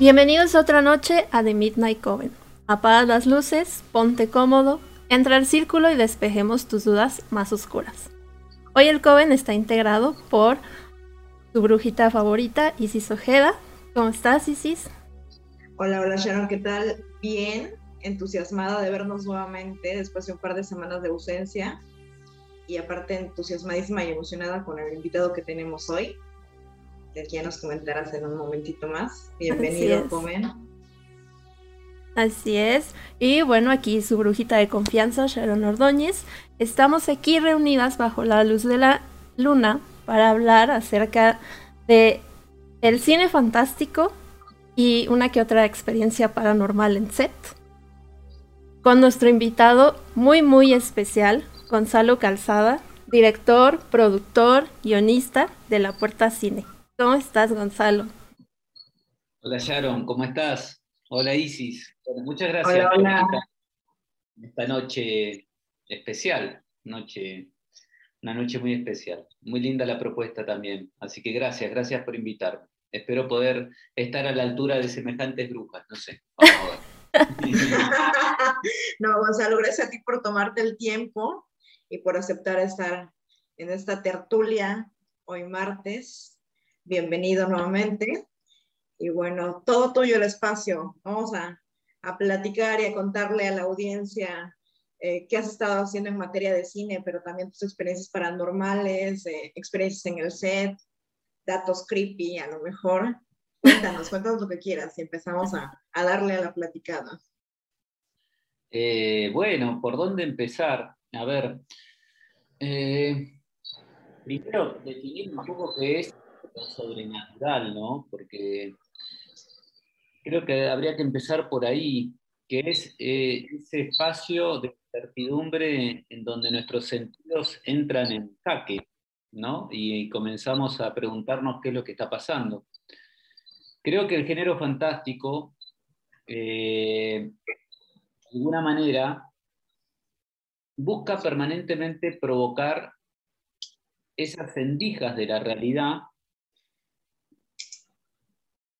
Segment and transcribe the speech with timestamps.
[0.00, 2.32] Bienvenidos otra noche a The Midnight Coven.
[2.66, 4.80] Apaga las luces, ponte cómodo,
[5.10, 8.08] entra al círculo y despejemos tus dudas más oscuras.
[8.72, 10.56] Hoy el Coven está integrado por
[11.52, 13.52] tu brujita favorita, Isis Ojeda.
[13.92, 14.88] ¿Cómo estás, Isis?
[15.76, 17.04] Hola, hola Sharon, ¿qué tal?
[17.20, 21.78] Bien, entusiasmada de vernos nuevamente después de un par de semanas de ausencia
[22.66, 26.16] y aparte entusiasmadísima y emocionada con el invitado que tenemos hoy
[27.14, 29.30] que ya nos comentarás en un momentito más.
[29.38, 30.52] Bienvenido, Comen.
[32.16, 32.94] Así es.
[33.18, 36.24] Y bueno, aquí su brujita de confianza, Sharon Ordóñez.
[36.58, 39.02] Estamos aquí reunidas bajo la luz de la
[39.36, 41.40] luna para hablar acerca
[41.86, 42.20] de
[42.82, 44.12] el cine fantástico
[44.74, 47.30] y una que otra experiencia paranormal en set.
[48.82, 56.64] Con nuestro invitado muy muy especial, Gonzalo Calzada, director, productor, guionista de La Puerta Cine.
[57.00, 58.08] ¿Cómo estás, Gonzalo?
[59.40, 60.82] Hola, Sharon, ¿cómo estás?
[61.08, 61.96] Hola, Isis.
[62.22, 63.06] muchas gracias por
[64.42, 65.48] esta noche
[65.88, 67.48] especial, noche,
[68.20, 69.26] una noche muy especial.
[69.40, 70.92] Muy linda la propuesta también.
[70.98, 72.66] Así que gracias, gracias por invitarme.
[72.92, 76.22] Espero poder estar a la altura de semejantes brujas, no sé.
[78.98, 81.48] no, Gonzalo, gracias a ti por tomarte el tiempo
[81.88, 83.10] y por aceptar estar
[83.56, 84.92] en esta tertulia
[85.24, 86.29] hoy martes
[86.90, 88.26] bienvenido nuevamente.
[88.98, 90.96] Y bueno, todo tuyo el espacio.
[91.04, 91.62] Vamos a,
[92.18, 94.56] platicar y a contarle a la audiencia
[94.98, 99.52] eh, qué has estado haciendo en materia de cine, pero también tus experiencias paranormales, eh,
[99.54, 100.76] experiencias en el set,
[101.46, 103.16] datos creepy a lo mejor.
[103.60, 107.20] Cuéntanos, cuéntanos lo que quieras y empezamos a, darle a la platicada.
[108.70, 110.96] Eh, bueno, ¿por dónde empezar?
[111.12, 111.60] A ver,
[114.24, 116.14] primero definir un poco qué es
[116.54, 118.06] sobrenatural, ¿no?
[118.10, 118.74] Porque
[120.22, 122.12] creo que habría que empezar por ahí,
[122.48, 128.88] que es eh, ese espacio de certidumbre en donde nuestros sentidos entran en jaque,
[129.32, 129.68] ¿no?
[129.70, 132.66] Y, comenzamos a preguntarnos qué es lo que está pasando.
[133.82, 135.56] Creo que el género fantástico,
[136.26, 139.24] eh, de alguna manera,
[140.76, 142.92] busca permanentemente provocar
[144.16, 146.00] esas rendijas de la realidad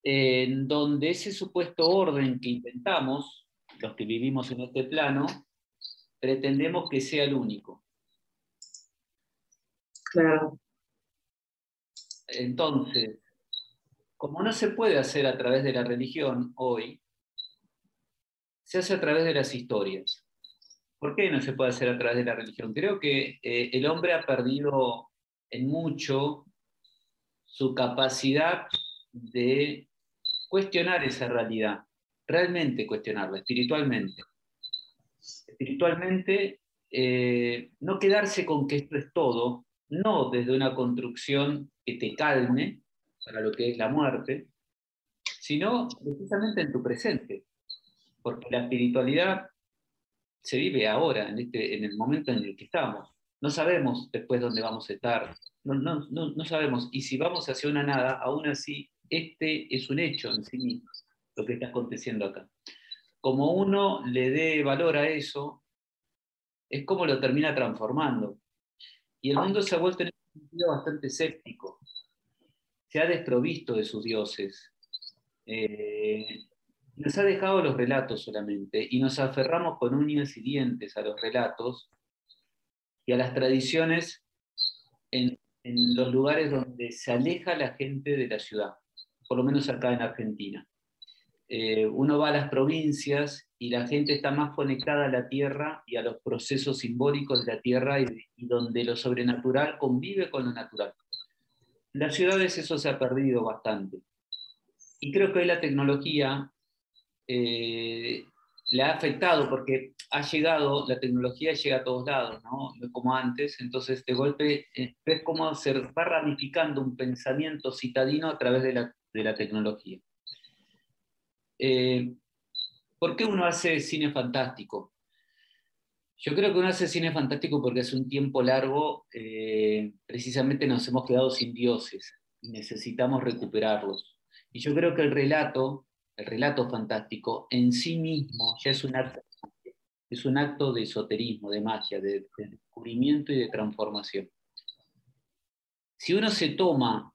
[0.02, 3.46] en donde ese supuesto orden que intentamos,
[3.80, 5.26] los que vivimos en este plano,
[6.18, 7.84] pretendemos que sea el único.
[10.04, 10.58] Claro.
[12.28, 13.18] Entonces,
[14.16, 17.00] como no se puede hacer a través de la religión hoy,
[18.64, 20.24] se hace a través de las historias.
[20.98, 22.72] ¿Por qué no se puede hacer a través de la religión?
[22.72, 25.08] Creo que eh, el hombre ha perdido
[25.50, 26.46] en mucho
[27.46, 28.66] su capacidad
[29.12, 29.89] de
[30.50, 31.84] cuestionar esa realidad,
[32.26, 34.24] realmente cuestionarla, espiritualmente.
[35.20, 42.14] Espiritualmente, eh, no quedarse con que esto es todo, no desde una construcción que te
[42.16, 42.80] calme
[43.24, 44.48] para lo que es la muerte,
[45.22, 47.44] sino precisamente en tu presente,
[48.20, 49.46] porque la espiritualidad
[50.42, 53.08] se vive ahora, en, este, en el momento en el que estamos.
[53.40, 55.32] No sabemos después dónde vamos a estar,
[55.62, 59.90] no, no, no, no sabemos, y si vamos hacia una nada, aún así este es
[59.90, 60.88] un hecho en sí mismo,
[61.36, 62.48] lo que está aconteciendo acá.
[63.20, 65.64] Como uno le dé valor a eso,
[66.70, 68.38] es como lo termina transformando.
[69.20, 71.80] Y el mundo se ha vuelto en un sentido bastante escéptico.
[72.88, 74.72] Se ha desprovisto de sus dioses.
[75.44, 76.46] Eh,
[76.96, 81.20] nos ha dejado los relatos solamente y nos aferramos con uñas y dientes a los
[81.20, 81.90] relatos
[83.04, 84.22] y a las tradiciones
[85.10, 88.74] en los lugares donde se aleja la gente de la ciudad
[89.30, 90.66] por lo menos acá en Argentina.
[91.48, 95.84] Eh, uno va a las provincias y la gente está más conectada a la tierra
[95.86, 98.06] y a los procesos simbólicos de la tierra y,
[98.38, 100.92] donde lo sobrenatural convive con lo natural.
[101.94, 103.98] En las ciudades eso se ha perdido bastante.
[104.98, 106.50] Y creo que hoy la tecnología
[107.28, 108.24] eh,
[108.72, 112.72] le ha afectado porque ha llegado, la tecnología llega a todos lados, ¿no?
[112.90, 118.36] como antes, entonces de golpe eh, ves cómo se va ramificando un pensamiento citadino a
[118.36, 119.98] través de la de la tecnología.
[121.58, 122.14] Eh,
[122.98, 124.92] ¿Por qué uno hace cine fantástico?
[126.18, 130.86] Yo creo que uno hace cine fantástico porque hace un tiempo largo eh, precisamente nos
[130.86, 132.12] hemos quedado sin dioses
[132.42, 134.18] y necesitamos recuperarlos.
[134.52, 135.86] Y yo creo que el relato,
[136.16, 139.22] el relato fantástico en sí mismo ya es un acto,
[140.10, 144.28] es un acto de esoterismo, de magia, de descubrimiento y de transformación.
[145.96, 147.14] Si uno se toma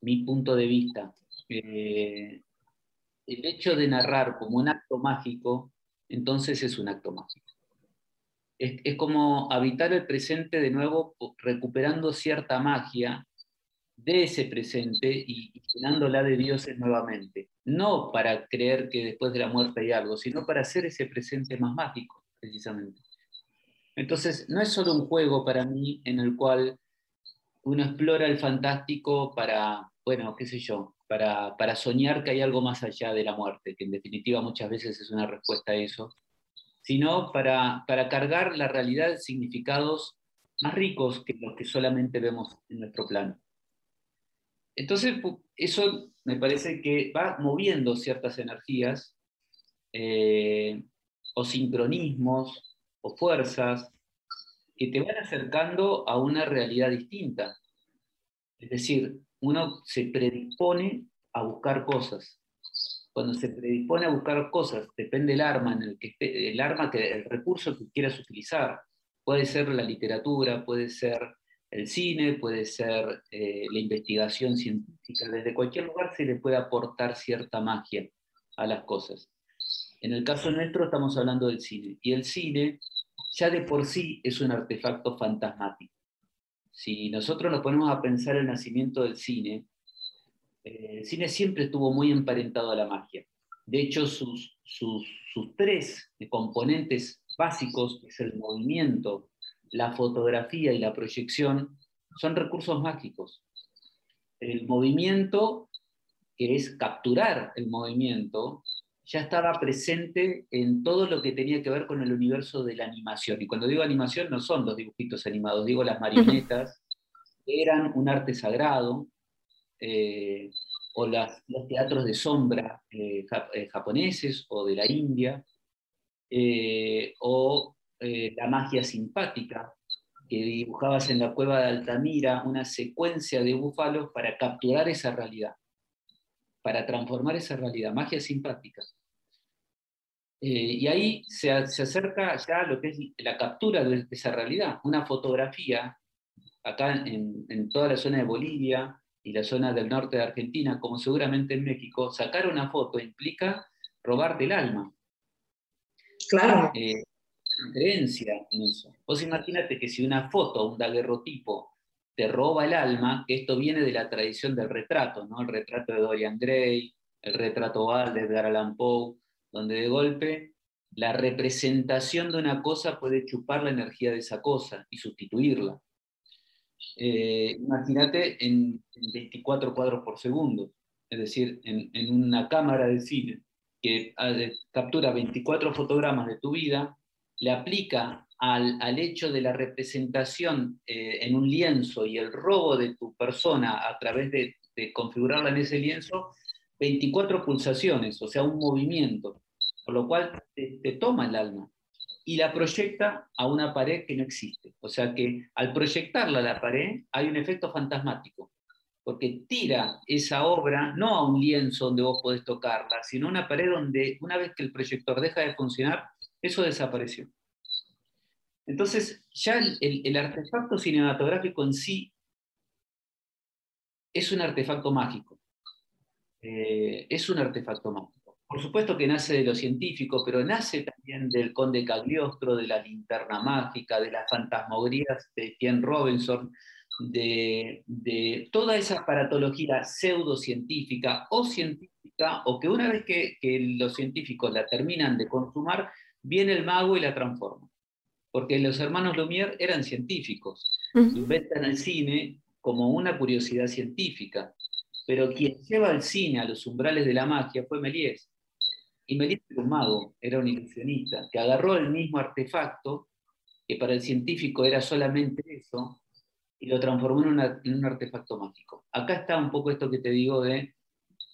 [0.00, 1.14] mi punto de vista,
[1.58, 2.42] eh,
[3.26, 5.72] el hecho de narrar como un acto mágico,
[6.08, 7.46] entonces es un acto mágico.
[8.58, 13.26] Es, como habitar el presente de nuevo, recuperando cierta magia
[13.96, 17.48] de ese presente y, llenándola de dioses nuevamente.
[17.64, 21.56] No para creer que después de la muerte hay algo, sino para hacer ese presente
[21.56, 23.00] más mágico, precisamente.
[23.96, 26.78] Entonces, no es solo un juego para mí en el cual
[27.62, 32.82] uno explora el fantástico para, bueno, qué sé yo, para, soñar que hay algo más
[32.82, 36.16] allá de la muerte, que en definitiva muchas veces es una respuesta a eso,
[36.80, 40.16] sino para, para cargar la realidad de significados
[40.62, 43.38] más ricos que los que solamente vemos en nuestro plano.
[44.74, 45.20] Entonces,
[45.54, 49.14] eso me parece que va moviendo ciertas energías
[49.92, 50.82] eh,
[51.34, 53.92] o sincronismos o fuerzas
[54.76, 57.58] que te van acercando a una realidad distinta.
[58.58, 62.40] Es decir, uno se predispone a buscar cosas.
[63.12, 67.24] Cuando se predispone a buscar cosas, depende el arma en el que el arma el
[67.24, 68.80] recurso que quieras utilizar.
[69.24, 71.20] Puede ser la literatura, puede ser
[71.70, 75.28] el cine, puede ser eh, la investigación científica.
[75.28, 78.08] Desde cualquier lugar se le puede aportar cierta magia
[78.56, 79.30] a las cosas.
[80.00, 81.98] En el caso nuestro estamos hablando del cine.
[82.02, 82.78] Y el cine
[83.32, 85.94] ya de por sí es un artefacto fantasmático.
[86.72, 89.66] Si nosotros nos ponemos a pensar el nacimiento del cine,
[90.64, 93.24] eh, el cine siempre estuvo muy emparentado a la magia.
[93.66, 99.28] De hecho, sus, sus, sus tres componentes básicos, que es el movimiento,
[99.70, 101.78] la fotografía y la proyección,
[102.18, 103.42] son recursos mágicos.
[104.40, 105.70] El movimiento,
[106.36, 108.64] que es capturar el movimiento,
[109.12, 112.86] ya estaba presente en todo lo que tenía que ver con el universo de la
[112.86, 113.42] animación.
[113.42, 116.82] Y cuando digo animación no son los dibujitos animados, digo las marionetas,
[117.44, 119.06] que eran un arte sagrado,
[119.78, 120.50] eh,
[120.94, 125.44] o las, los teatros de sombra eh, eh, japoneses o de la India,
[127.20, 129.74] o la magia simpática,
[130.26, 135.52] que dibujabas en la cueva de Altamira una secuencia de búfalos para capturar esa realidad
[136.62, 138.82] para transformar esa realidad, magia simpática.
[140.44, 145.06] Eh, y ahí se, acerca ya lo que es la captura de esa realidad, una
[145.06, 145.96] fotografía,
[146.64, 150.80] acá en, en, toda la zona de Bolivia y la zona del norte de Argentina,
[150.80, 153.68] como seguramente en México, sacar una foto implica
[154.02, 154.92] robarte el alma.
[156.28, 156.72] Claro.
[156.74, 157.04] Eh,
[157.72, 158.92] creencia en eso.
[159.06, 161.70] Vos imagínate que si una foto, un daguerrotipo,
[162.16, 165.40] te roba el alma, que esto viene de la tradición del retrato, ¿no?
[165.40, 166.92] el retrato de Dorian Gray,
[167.22, 169.21] el retrato Val de Edgar Allan Poe,
[169.52, 170.52] donde de golpe
[170.94, 175.80] la representación de una cosa puede chupar la energía de esa cosa y sustituirla.
[176.96, 178.82] Eh, imagínate en,
[179.12, 180.72] 24 cuadros por segundo,
[181.08, 183.40] es decir, en, una cámara de cine
[183.80, 184.34] que ah,
[184.70, 186.96] captura 24 fotogramas de tu vida,
[187.38, 192.96] le aplica al, hecho de la representación eh, en un lienzo y el robo de
[192.96, 194.56] tu persona a través de,
[194.92, 196.30] configurarla en ese lienzo,
[196.80, 199.41] 24 pulsaciones, o sea, un movimiento,
[199.92, 201.70] por lo cual te, toma el alma
[202.24, 204.74] y la proyecta a una pared que no existe.
[204.80, 208.52] O sea que al proyectarla a la pared hay un efecto fantasmático,
[209.04, 213.46] porque tira esa obra no a un lienzo donde vos podés tocarla, sino a una
[213.46, 216.06] pared donde una vez que el proyector deja de funcionar,
[216.40, 217.28] eso desapareció.
[218.64, 222.14] Entonces, ya el, artefacto cinematográfico en sí
[224.14, 225.38] es un artefacto mágico.
[226.40, 228.21] Eh, es un artefacto mágico.
[228.52, 232.82] Por supuesto que nace de lo científico, pero nace también del conde Cagliostro, de la
[232.82, 236.52] linterna mágica, de las fantasmogrías de Tien Robinson,
[236.98, 237.82] de,
[238.52, 244.66] toda esa aparatología pseudocientífica o científica, o que una vez que, que los científicos la
[244.66, 245.90] terminan de consumar,
[246.20, 247.66] viene el mago y la transforma.
[248.30, 254.54] Porque los hermanos Lumière eran científicos, inventan el cine como una curiosidad científica,
[255.06, 258.28] pero quien lleva el cine a los umbrales de la magia fue Méliès.
[259.06, 263.08] Y Méliès era un mago, era un ilusionista, que agarró el mismo artefacto,
[263.66, 266.00] que para el científico era solamente eso,
[266.58, 268.86] y lo transformó en, en un artefacto mágico.
[268.92, 270.74] Acá está un poco esto que te digo de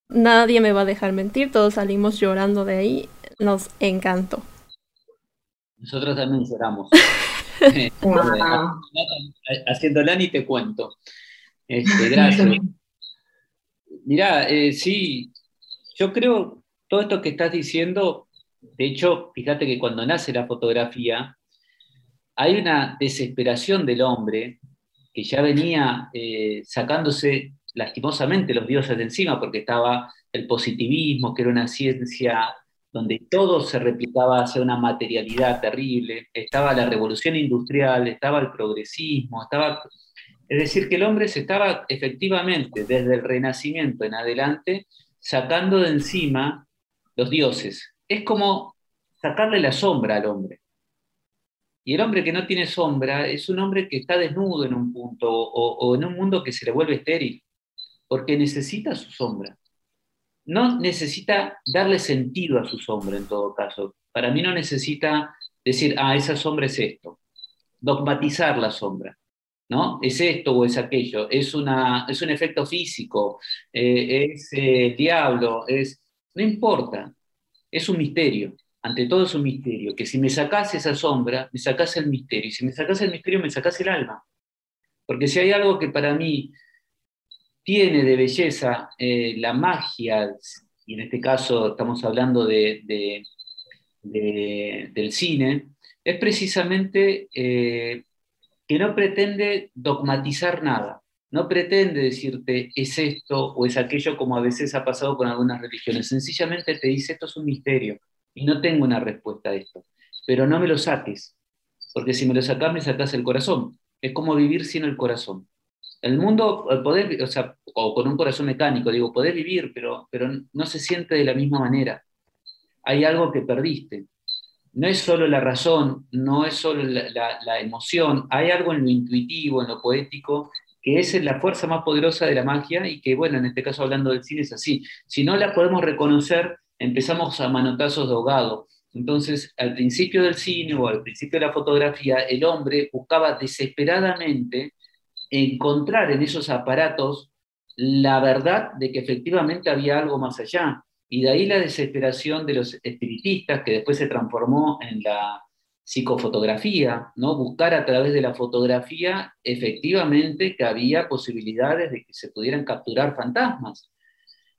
[0.10, 4.42] nadie me va a dejar mentir, todos salimos llorando de ahí, nos encantó.
[5.77, 6.89] Nosotros también lloramos.
[9.68, 10.96] Haciéndola ni te cuento.
[11.68, 12.50] Este, gracias.
[14.06, 15.32] Mirá, eh, sí,
[15.96, 18.27] yo creo todo esto que estás diciendo,
[18.62, 21.38] de hecho, fíjate que cuando nace la fotografía,
[22.36, 24.60] hay una desesperación del hombre
[25.13, 31.41] que ya venía eh, sacándose lastimosamente los dioses de encima, porque estaba el positivismo, que
[31.41, 32.53] era una ciencia
[32.91, 39.44] donde todo se replicaba hacia una materialidad terrible, estaba la revolución industrial, estaba el progresismo,
[39.44, 39.82] estaba...
[40.50, 44.88] Es decir, que el hombre se estaba efectivamente, desde el Renacimiento en adelante,
[45.20, 46.67] sacando de encima
[47.18, 47.94] los dioses.
[48.08, 48.76] Es como
[49.16, 50.62] sacarle la sombra al hombre.
[51.84, 54.94] Y el hombre que no tiene sombra es un hombre que está desnudo en un
[54.94, 57.44] punto o, en un mundo que se le vuelve estéril,
[58.08, 59.58] porque necesita su sombra
[60.48, 63.96] no necesita darle sentido a su sombra en todo caso.
[64.12, 67.20] Para mí no necesita decir, ah, esa sombra es esto.
[67.80, 69.18] Dogmatizar la sombra.
[69.70, 70.00] ¿no?
[70.02, 71.30] Es esto o es aquello.
[71.30, 73.40] Es, una, es un efecto físico.
[73.74, 75.68] Eh, es el diablo.
[75.68, 76.02] Es,
[76.38, 77.12] no importa.
[77.72, 78.56] Es un misterio.
[78.84, 79.96] Ante todo es un misterio.
[79.96, 82.48] Que si me sacas esa sombra, me sacas el misterio.
[82.48, 84.24] Y si me sacas el misterio, me sacas el alma.
[85.06, 86.53] Porque si hay algo que para mí
[87.63, 90.32] tiene de belleza eh, la magia,
[90.86, 93.24] y en este caso estamos hablando de,
[94.03, 95.70] del cine,
[96.03, 98.03] es precisamente eh,
[98.67, 104.41] que no pretende dogmatizar nada, no pretende decirte es esto o es aquello como a
[104.41, 107.98] veces ha pasado con algunas religiones, sencillamente te dice esto es un misterio
[108.34, 109.85] y no tengo una respuesta a esto,
[110.25, 111.35] pero no me lo saques,
[111.94, 115.48] porque si me lo sacas me sacas el corazón, es como vivir sin el corazón.
[116.01, 120.29] El mundo, poder, o sea, o con un corazón mecánico, digo, podés vivir, pero, pero
[120.53, 122.03] no se siente de la misma manera.
[122.83, 124.05] Hay algo que perdiste.
[124.74, 129.63] No es solo la razón, no es solo la, emoción, hay algo en lo intuitivo,
[129.63, 130.51] en lo poético,
[130.88, 133.84] que es la fuerza más poderosa de la magia y que, bueno, en este caso
[133.84, 134.86] hablando del cine es así.
[135.06, 138.70] Si no la podemos reconocer, empezamos a manotazos de ahogado.
[138.94, 144.76] Entonces, al principio del cine o al principio de la fotografía, el hombre buscaba desesperadamente
[145.30, 147.32] encontrar en esos aparatos
[147.76, 150.86] la verdad de que efectivamente había algo más allá.
[151.10, 155.42] Y de ahí la desesperación de los espiritistas, que después se transformó en la
[155.88, 157.38] psicofotografía, ¿no?
[157.38, 163.16] Buscar a través de la fotografía efectivamente que había posibilidades de que se pudieran capturar
[163.16, 163.90] fantasmas.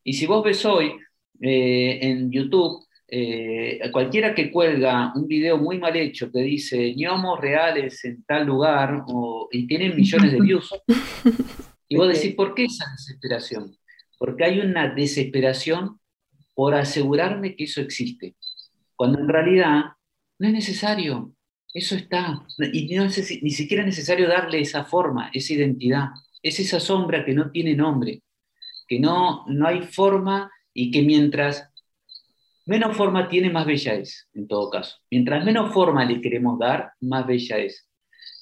[0.03, 0.95] Y si vos ves hoy
[1.43, 7.39] eh, en YouTube, eh, cualquiera que cuelga un video muy mal hecho que dice ñomos
[7.39, 9.03] reales en tal lugar
[9.53, 10.75] y tienen millones de views,
[11.89, 13.77] y vos decís, ¿por qué esa desesperación?
[14.19, 16.01] Porque hay una desesperación
[16.55, 18.35] por asegurarme que eso existe,
[18.97, 19.83] cuando en realidad
[20.39, 21.35] no es necesario,
[21.73, 26.09] eso está, y no es ni siquiera es necesario darle esa forma, esa identidad,
[26.43, 28.23] es esa sombra que no tiene nombre,
[28.87, 31.69] que no, no hay forma y que mientras
[32.67, 34.97] menos forma tiene, más bella es, en todo caso.
[35.11, 37.89] Mientras menos forma le queremos dar, más bella es.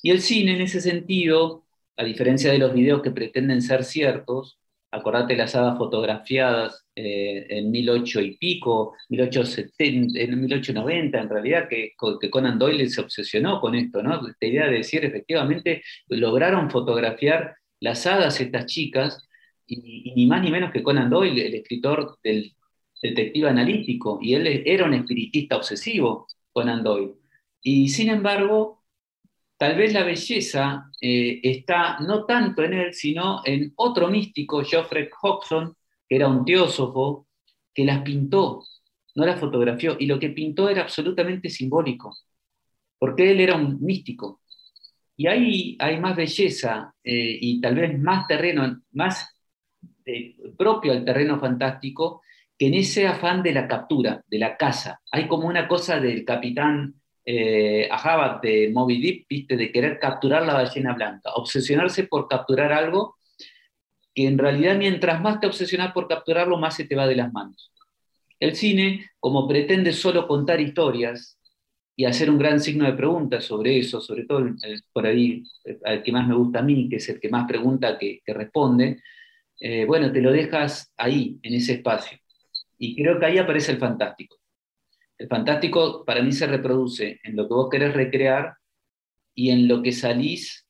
[0.03, 1.65] Y el cine, en ese sentido,
[1.97, 4.59] a diferencia de los videos que pretenden ser ciertos,
[4.97, 11.93] acordate las hadas fotografiadas eh, en 1800 y pico, 1870, en 1890 en realidad, que,
[12.31, 14.27] Conan Doyle se obsesionó con esto, ¿no?
[14.27, 19.27] Esta idea de decir, efectivamente, lograron fotografiar las hadas estas chicas,
[19.67, 22.53] y, ni más ni menos que Conan Doyle, el escritor del
[23.03, 27.15] detective analítico, y él era un espiritista obsesivo, Conan Doyle.
[27.63, 28.76] Y sin embargo,
[29.57, 35.09] tal vez la belleza eh, está no tanto en él, sino en otro místico, Geoffrey
[35.23, 35.75] Hodgson,
[36.09, 37.27] que era un teósofo,
[37.75, 38.63] que las pintó,
[39.15, 42.15] no las fotografió, y lo que pintó era absolutamente simbólico,
[42.99, 44.41] porque él era un místico.
[45.17, 49.35] Y ahí hay más belleza eh, y tal vez más terreno, más
[50.05, 52.23] eh, propio al terreno fantástico,
[52.59, 56.25] que en ese afán de la captura, de la caza, hay como una cosa del
[56.25, 56.95] capitán
[57.27, 57.89] eh,
[58.43, 59.57] de Moby Dick, ¿viste?
[59.57, 63.17] de querer capturar la ballena blanca, obsesionarse por capturar algo
[64.15, 67.33] que en realidad mientras más te obsesionas por capturarlo, más se te va de las
[67.33, 67.71] manos.
[68.41, 71.39] El cine, como pretende solo contar historias
[71.95, 74.47] y hacer un gran signo de pregunta sobre eso, sobre todo
[74.93, 77.99] por ahí, el que más me gusta a mí, que es el que más pregunta
[77.99, 79.03] que, responde,
[79.61, 82.19] eh, bueno, te lo dejas ahí, en ese espacio.
[82.79, 84.37] Y creo que ahí aparece el fantástico.
[85.19, 88.55] El fantástico para mí se reproduce en lo que vos querés recrear
[89.35, 90.67] y en lo que salís.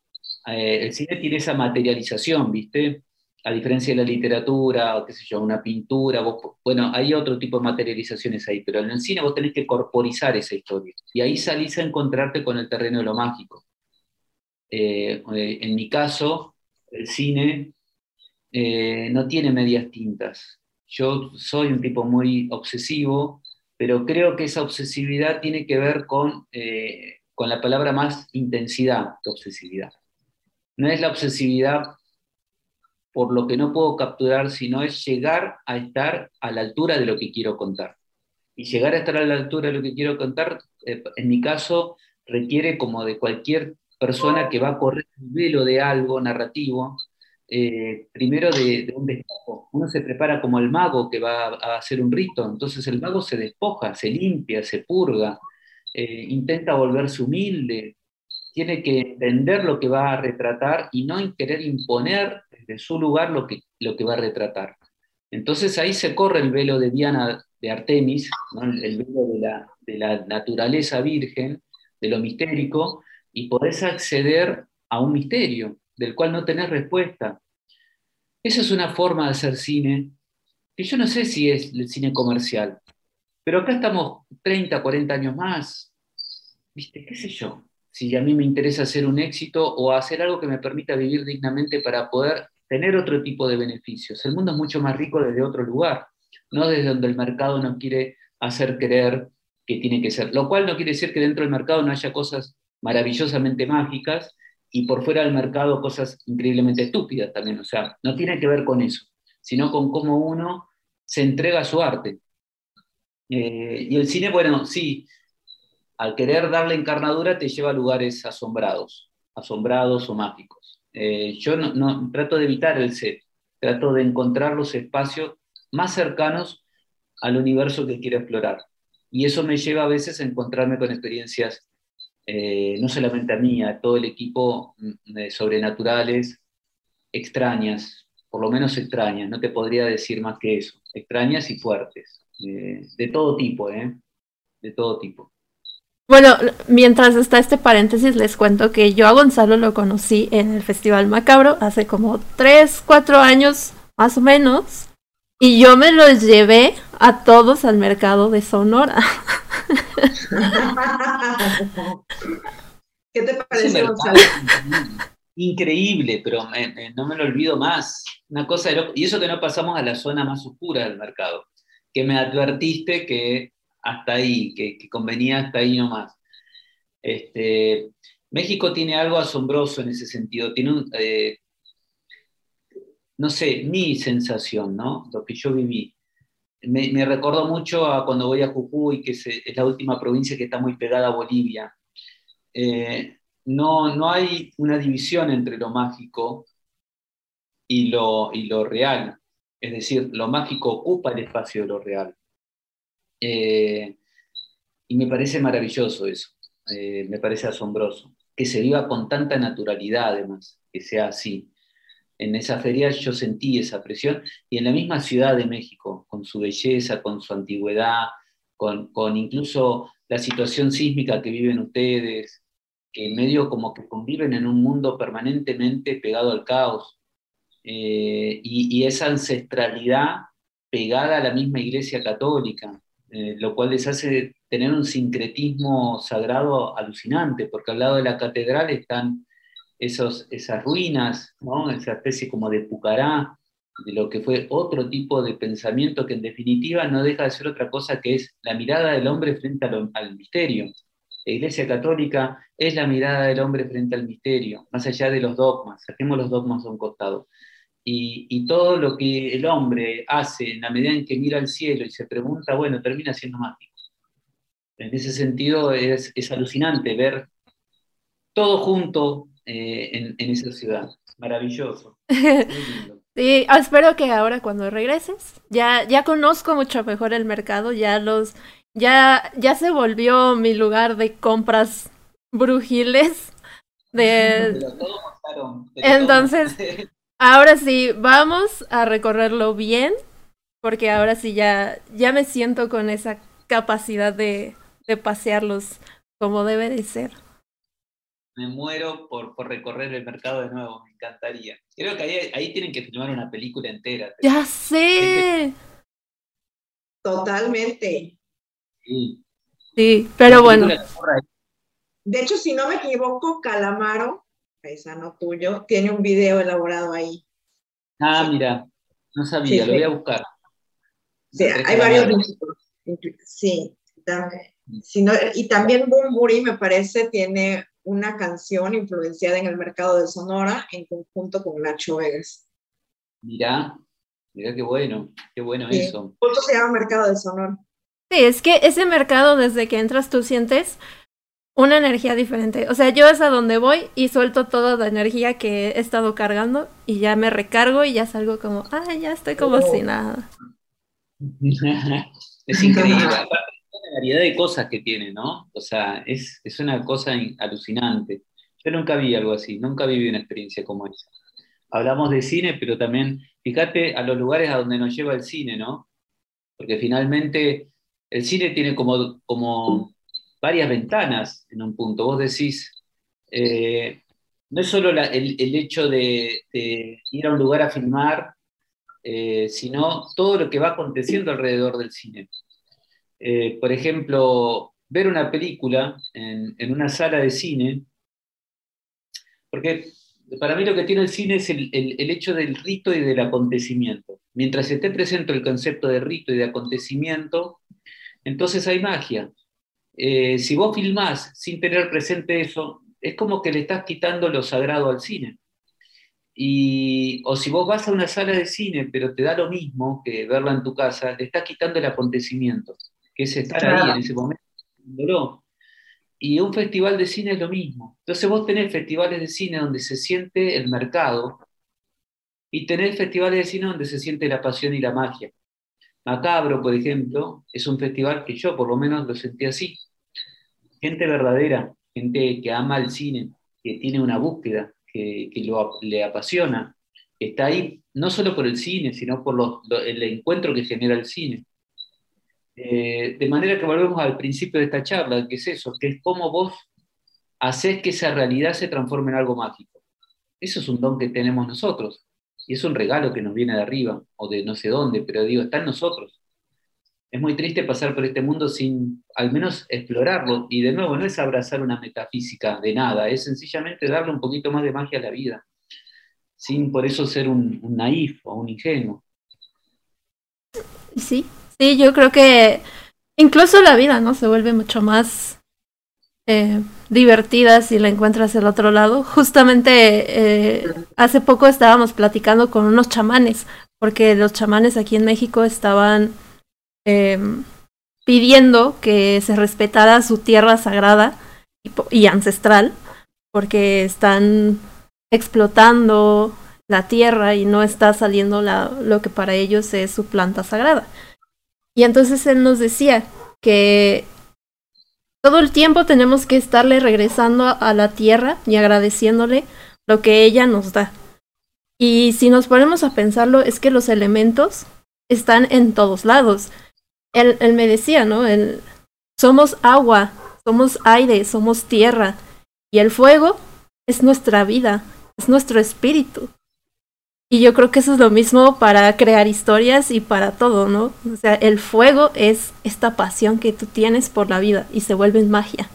[0.47, 3.03] Eh, el cine tiene esa materialización, ¿viste?
[3.45, 6.23] A diferencia de la literatura, o qué sé yo, una pintura,
[6.65, 10.37] bueno, hay otro tipo de materializaciones ahí, pero en el cine vos tenés que corporizar
[10.37, 10.95] esa historia.
[11.13, 13.65] Y ahí salís a encontrarte con el terreno de lo mágico.
[14.71, 16.55] Eh, eh, en mi caso,
[16.91, 17.73] el cine
[19.11, 20.61] no tiene medias tintas.
[20.87, 23.43] Yo soy un tipo muy obsesivo,
[23.77, 29.15] pero creo que esa obsesividad tiene que ver con, eh, con la palabra más intensidad
[29.23, 29.93] que obsesividad.
[30.77, 31.83] No es la obsesividad
[33.12, 37.07] por lo que no puedo capturar, sino es llegar a estar a la altura de
[37.07, 37.97] lo que quiero contar.
[38.55, 41.41] Y llegar a estar a la altura de lo que quiero contar, eh, en mi
[41.41, 46.99] caso, requiere como de cualquier persona que va a correr el velo de algo narrativo,
[47.49, 49.69] eh, primero de, un despojo.
[49.73, 53.23] Uno se prepara como el mago que va a hacer un rito, entonces el mago
[53.23, 55.39] se despoja, se limpia, se purga,
[55.95, 57.97] eh, intenta volverse humilde,
[58.53, 63.31] tiene que entender lo que va a retratar y no querer imponer desde su lugar
[63.31, 64.77] lo que, lo que va a retratar.
[65.31, 68.31] Entonces ahí se corre el velo de Diana de Artemis,
[68.83, 71.63] el velo de la, de la naturaleza virgen,
[72.01, 77.41] de lo mistérico, y podés acceder a un misterio, del cual no tenés respuesta.
[78.43, 80.11] Esa es una forma de hacer cine
[80.77, 82.79] que yo no sé si es el cine comercial,
[83.43, 85.93] pero acá estamos 30, 40 años más,
[86.75, 87.05] ¿viste?
[87.07, 87.65] ¿Qué sé yo?
[87.91, 91.25] Si a mí me interesa hacer un éxito o hacer algo que me permita vivir
[91.25, 94.25] dignamente para poder tener otro tipo de beneficios.
[94.27, 96.07] El mundo es mucho más rico desde otro lugar,
[96.51, 99.29] no desde donde el mercado no quiere hacer creer
[99.67, 100.35] que tiene que ser.
[100.35, 104.37] Lo cual no quiere decir que dentro del mercado no haya cosas maravillosamente mágicas,
[104.77, 107.59] y por fuera del mercado cosas increíblemente estúpidas también.
[107.59, 109.07] O sea, no tiene que ver con eso,
[109.41, 110.69] sino con cómo uno
[111.03, 112.19] se entrega a su arte.
[113.31, 115.07] Eh, y el cine, bueno, sí,
[115.97, 120.83] al querer darle encarnadura te lleva a lugares asombrados, asombrados o mágicos.
[120.93, 123.23] Eh, yo no, trato de evitar el set,
[123.59, 125.37] trato de encontrar los espacios
[125.73, 126.67] más cercanos
[127.23, 128.59] al universo que quiero explorar.
[129.11, 131.67] Y eso me lleva a veces a encontrarme con experiencias
[132.27, 136.41] eh, no solamente a mí, a todo el equipo mm, de sobrenaturales,
[137.12, 142.21] extrañas, por lo menos extrañas, no te podría decir más que eso, extrañas y fuertes,
[142.39, 143.97] de todo tipo, ¿eh?
[144.61, 145.33] De todo tipo.
[146.09, 146.37] Bueno,
[146.69, 151.09] mientras está este paréntesis, les cuento que yo a Gonzalo lo conocí en el Festival
[151.09, 154.89] Macabro hace como 3, 4 años, más o menos,
[155.41, 158.97] y yo me los llevé a todos al mercado de Sonora.
[163.12, 163.85] ¿Qué te parece,
[165.37, 166.49] Increíble, pero
[166.97, 168.05] no me lo olvido más.
[168.29, 171.45] Una cosa y eso que no pasamos a la zona más oscura del mercado,
[171.93, 176.15] que me advertiste que hasta ahí, que, convenía hasta ahí nomás.
[177.03, 177.91] Este,
[178.31, 180.53] México tiene algo asombroso en ese sentido.
[180.53, 181.39] Tiene un, eh,
[183.19, 185.09] no sé, mi sensación, ¿no?
[185.12, 185.96] Lo que yo viví
[186.62, 190.59] me, recordó mucho a cuando voy a Jujuy, que es, la última provincia que está
[190.59, 191.75] muy pegada a Bolivia.
[192.55, 196.47] Eh, no, no hay una división entre lo mágico
[197.69, 199.19] y lo, y lo real.
[199.61, 202.16] Es decir, lo mágico ocupa el espacio de lo real.
[203.21, 203.97] Eh,
[204.88, 206.31] y me parece maravilloso eso,
[206.71, 208.14] eh, me parece asombroso.
[208.35, 211.51] Que se viva con tanta naturalidad, además, que sea así
[212.19, 216.25] en esa feria yo sentí esa presión y en la misma Ciudad de México, con
[216.25, 218.07] su belleza, con su antigüedad,
[218.57, 222.43] con, incluso la situación sísmica que viven ustedes,
[222.93, 226.99] que medio como que conviven en un mundo permanentemente pegado al caos,
[227.65, 230.21] eh, y, esa ancestralidad
[230.71, 236.77] pegada a la misma Iglesia Católica, eh, lo cual les hace tener un sincretismo sagrado
[236.79, 239.26] alucinante, porque al lado de la catedral están
[239.79, 241.71] esos, esas ruinas, ¿no?
[241.71, 243.39] esa especie como de pucará,
[243.85, 247.47] de lo que fue otro tipo de pensamiento que en definitiva no deja de ser
[247.49, 250.73] otra cosa que es la mirada del hombre frente al misterio.
[251.27, 255.37] La Iglesia Católica es la mirada del hombre frente al misterio, más allá de los
[255.37, 257.29] dogmas, saquemos los dogmas a un costado.
[257.85, 261.47] Y, y, todo lo que el hombre hace en la medida en que mira al
[261.47, 263.73] cielo y se pregunta, bueno, termina siendo mágico.
[264.79, 267.29] En ese sentido es, es alucinante ver
[268.33, 270.91] todo junto, eh, en, esa ciudad.
[271.19, 271.97] Maravilloso.
[273.17, 278.35] Sí, espero que ahora cuando regreses, ya, ya conozco mucho mejor el mercado, ya los,
[278.75, 281.91] ya, ya se volvió mi lugar de compras
[282.31, 283.33] brujiles.
[283.93, 284.61] De...
[285.77, 286.55] Entonces,
[287.19, 289.95] ahora sí, vamos a recorrerlo bien,
[290.61, 294.55] porque ahora sí ya, ya me siento con esa capacidad de,
[294.87, 295.79] de pasearlos
[296.19, 297.13] como debe de ser.
[298.37, 301.57] Me muero por, por, recorrer el mercado de nuevo, me encantaría.
[301.75, 304.12] Creo que ahí, ahí tienen que filmar una película entera.
[304.22, 305.55] Ya sé.
[307.03, 308.18] Totalmente.
[308.83, 309.25] Sí.
[309.75, 310.68] Sí, pero bueno.
[312.05, 314.27] De hecho, si no me equivoco, Calamaro,
[314.62, 317.27] paisano tuyo, tiene un video elaborado ahí.
[317.99, 318.66] Ah, mira,
[319.14, 320.22] no sabía, Sí, lo voy a buscar.
[321.33, 322.37] Sí, hay varios.
[323.25, 324.42] Sí, también.
[324.83, 330.07] Si no- y también Bumburi, me parece, tiene una canción influenciada en el mercado de
[330.09, 332.49] Sonora en conjunto con Nacho Vegas.
[333.22, 333.77] Mirá,
[334.35, 335.81] mirá qué bueno, qué bueno Sí.
[335.81, 336.14] eso.
[336.20, 337.57] Justo se llama Mercado de Sonora.
[338.11, 340.79] Sí, es que ese mercado desde que entras tú sientes
[341.57, 342.68] una energía diferente.
[342.68, 346.14] O sea, yo es a donde voy y suelto toda la energía que he estado
[346.14, 349.72] cargando y ya me recargo y ya salgo como, ah, ya estoy como Oh.
[349.72, 350.29] si nada.
[352.46, 353.05] es increíble.
[353.90, 355.49] La variedad de cosas que tiene, ¿no?
[355.53, 358.22] O sea, es, es una cosa in- alucinante.
[358.64, 361.09] Yo nunca vi algo así, nunca viví una experiencia como esa.
[361.70, 365.57] Hablamos de cine, pero también, fíjate a los lugares a donde nos lleva el cine,
[365.57, 365.88] ¿no?
[366.57, 367.70] Porque finalmente
[368.11, 369.94] el cine tiene como, como
[370.42, 372.07] varias ventanas en un punto.
[372.07, 372.72] Vos decís,
[373.31, 374.03] eh,
[374.51, 378.35] no es solo el, el hecho de, de ir a un lugar a filmar,
[379.05, 382.29] eh, sino todo lo que va aconteciendo alrededor del cine.
[383.19, 387.83] Eh, por ejemplo, ver una película en, una sala de cine,
[389.51, 389.87] porque
[390.41, 394.21] para mí lo que tiene el cine es el hecho del rito y del acontecimiento.
[394.37, 397.61] Mientras esté presente el concepto de rito y de acontecimiento,
[398.23, 399.31] entonces hay magia.
[399.97, 404.43] Eh, si vos filmás sin tener presente eso, es como que le estás quitando lo
[404.43, 405.39] sagrado al cine.
[406.35, 410.03] Y, o si vos vas a una sala de cine, pero te da lo mismo
[410.05, 412.77] que verla en tu casa, le estás quitando el acontecimiento,
[413.17, 414.43] que es estar ahí en ese momento.
[416.19, 417.97] Y un festival de cine es lo mismo.
[418.01, 421.39] Entonces vos tenés festivales de cine donde se siente el mercado
[422.51, 425.31] y tenés festivales de cine donde se siente la pasión y la magia.
[426.05, 429.77] Macabro, por ejemplo, es un festival que yo por lo menos lo sentí así.
[430.81, 433.31] Gente verdadera, gente que ama el cine,
[433.63, 436.77] que tiene una búsqueda, que, que lo, le apasiona,
[437.19, 440.65] que está ahí no solo por el cine, sino por los- lo- el encuentro que
[440.65, 441.45] genera el cine.
[442.57, 446.03] Eh, de manera que volvemos al principio de esta charla, que es eso, que es
[446.03, 446.55] cómo vos
[447.38, 449.81] haces que esa realidad se transforme en algo mágico.
[450.40, 452.07] Eso es un don que tenemos nosotros.
[452.47, 455.25] Y es un regalo que nos viene de arriba o de no sé dónde, pero
[455.25, 456.21] digo, está en nosotros.
[457.11, 460.47] Es muy triste pasar por este mundo sin al menos explorarlo.
[460.49, 464.51] Y de nuevo, no es abrazar una metafísica de nada, es sencillamente darle un poquito
[464.51, 465.47] más de magia a la vida,
[466.37, 469.05] sin por eso ser un, un naif o un ingenuo.
[470.97, 471.27] Sí,
[471.61, 472.62] sí, yo creo que
[473.19, 474.14] incluso la vida, ¿no?
[474.14, 475.38] Se vuelve mucho más
[476.29, 479.05] eh, divertida si la encuentras del otro lado.
[479.05, 480.07] Justamente
[480.62, 483.47] eh, hace poco estábamos platicando con unos chamanes,
[483.81, 486.12] porque los chamanes aquí en México estaban
[486.87, 487.19] eh,
[488.05, 491.19] pidiendo que se respetara su tierra sagrada
[491.64, 492.73] y, y ancestral,
[493.33, 494.59] porque están
[495.12, 496.33] explotando
[496.69, 500.87] la tierra y no está saliendo la- lo que para ellos es su planta sagrada.
[501.77, 503.05] Y entonces él nos decía
[503.43, 504.05] que
[505.23, 509.45] todo el tiempo tenemos que estarle regresando a la tierra y agradeciéndole
[509.87, 510.91] lo que ella nos da.
[511.79, 514.65] Y si nos ponemos a pensarlo, es que los elementos
[515.11, 516.49] están en todos lados.
[517.12, 518.27] Él, él me decía, ¿no?
[518.27, 518.62] El-
[519.19, 520.12] somos agua,
[520.45, 522.17] somos aire, somos tierra.
[522.73, 523.37] Y el fuego
[523.87, 524.83] es nuestra vida,
[525.19, 526.31] es nuestro espíritu.
[527.29, 530.93] Y yo creo que eso es lo mismo para crear historias y para todo, ¿no?
[531.12, 534.95] O sea, el fuego es esta pasión que tú tienes por la vida y se
[534.95, 535.69] vuelve magia.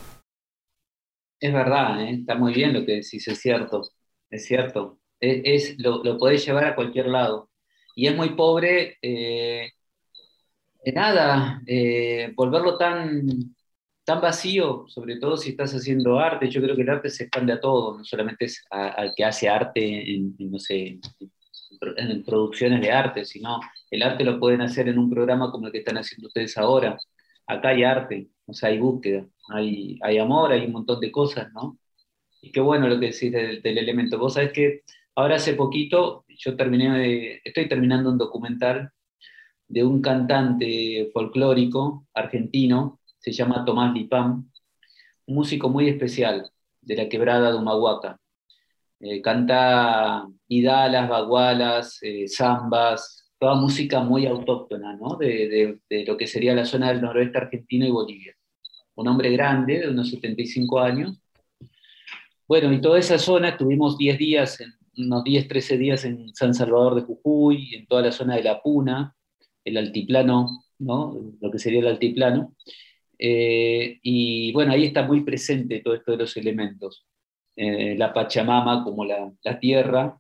[1.40, 2.12] Es verdad, ¿eh?
[2.22, 3.82] está muy bien lo que decís, es cierto,
[4.30, 5.00] es cierto.
[5.20, 7.50] Es, es- lo, lo podés llevar a cualquier lado.
[7.96, 9.72] Y es muy pobre, eh,
[10.84, 13.22] de nada, eh, volverlo tan,
[14.04, 16.50] tan vacío, sobre todo si estás haciendo arte.
[16.50, 19.50] Yo creo que el arte se expande a todo, no solamente es al que hace
[19.50, 21.00] arte en, no sé,
[21.98, 25.72] en producciones de arte, sino el arte lo pueden hacer en un programa como el
[25.72, 26.98] que están haciendo ustedes ahora.
[27.48, 31.78] Acá hay arte, o sea, hay búsqueda, hay, amor, hay un montón de cosas, ¿no?
[32.42, 34.18] Y qué bueno lo que decís del, elemento.
[34.18, 34.84] Vos sabés que
[35.16, 38.92] ahora hace poquito yo terminé estoy terminando un documental
[39.68, 44.50] de un cantante folclórico argentino, se llama Tomás Lipam,
[45.28, 48.21] un músico muy especial de la quebrada de Humahuaca.
[49.04, 55.16] Eh, canta vidalas, bagualas, eh, zambas, toda música muy autóctona, ¿no?
[55.16, 58.36] de, de, lo que sería la zona del noroeste argentino y Bolivia.
[58.96, 61.20] Un hombre grande, de unos 75 años.
[62.48, 64.64] Bueno, y toda esa zona, estuvimos 10 días,
[64.98, 68.62] unos 10, 13 días en San Salvador de Jujuy, en toda la zona de La
[68.62, 69.16] Puna,
[69.64, 71.18] el altiplano, ¿no?
[71.40, 72.56] lo que sería el altiplano.
[73.18, 77.06] Eh, y bueno, ahí está muy presente todo esto de los elementos.
[77.56, 80.18] Eh, la Pachamama como la, tierra,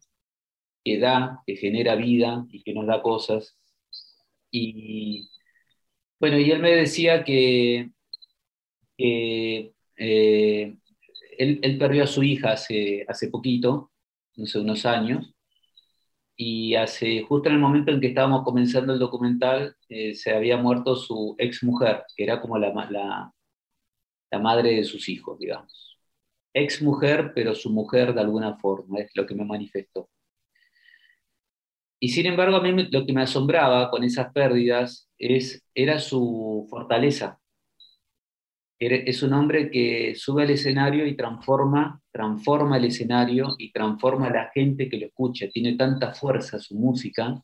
[0.83, 3.57] que da, que genera vida y que nos da cosas.
[4.51, 5.29] Y
[6.19, 7.91] bueno, y él me decía que,
[8.97, 13.91] eh, él, él, perdió a su hija hace, hace poquito,
[14.37, 15.33] hace unos años,
[16.43, 20.57] y hace, justo en el momento en que estábamos comenzando el documental, eh, se había
[20.57, 23.31] muerto su ex mujer, que era como la, la,
[24.31, 25.90] la madre de sus hijos, digamos.
[26.53, 30.09] Ex mujer, pero su mujer de alguna forma, es lo que me manifestó.
[31.99, 36.65] Y sin embargo, a mí lo que me asombraba con esas pérdidas es, era su
[36.69, 37.39] fortaleza.
[38.79, 44.31] Es un hombre que sube al escenario y transforma, transforma el escenario y transforma a
[44.31, 45.47] la gente que lo escucha.
[45.53, 47.39] Tiene tanta fuerza su música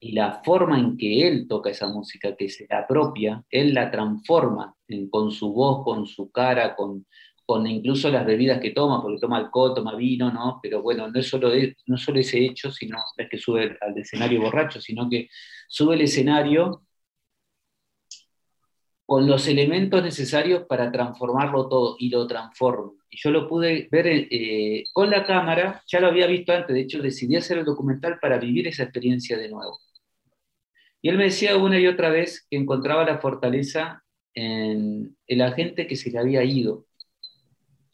[0.00, 3.90] y la forma en que él toca esa música, que se la apropia, él la
[3.92, 4.74] transforma
[5.10, 7.06] con su voz, con su cara, con,
[7.46, 10.58] con incluso las bebidas que toma, porque toma alcohol, toma vino, ¿no?
[10.60, 15.08] Pero bueno, no es solo, ese hecho, sino es que sube al escenario borracho, sino
[15.08, 15.28] que
[15.68, 16.82] sube el escenario
[19.06, 22.90] con los elementos necesarios para transformarlo todo y lo transforma.
[23.08, 26.80] Y yo lo pude ver eh, con la cámara, ya lo había visto antes, de
[26.80, 29.78] hecho decidí hacer el documental para vivir esa experiencia de nuevo.
[31.00, 34.02] Y él me decía una y otra vez que encontraba la fortaleza
[34.34, 36.85] en el agente que se le había ido,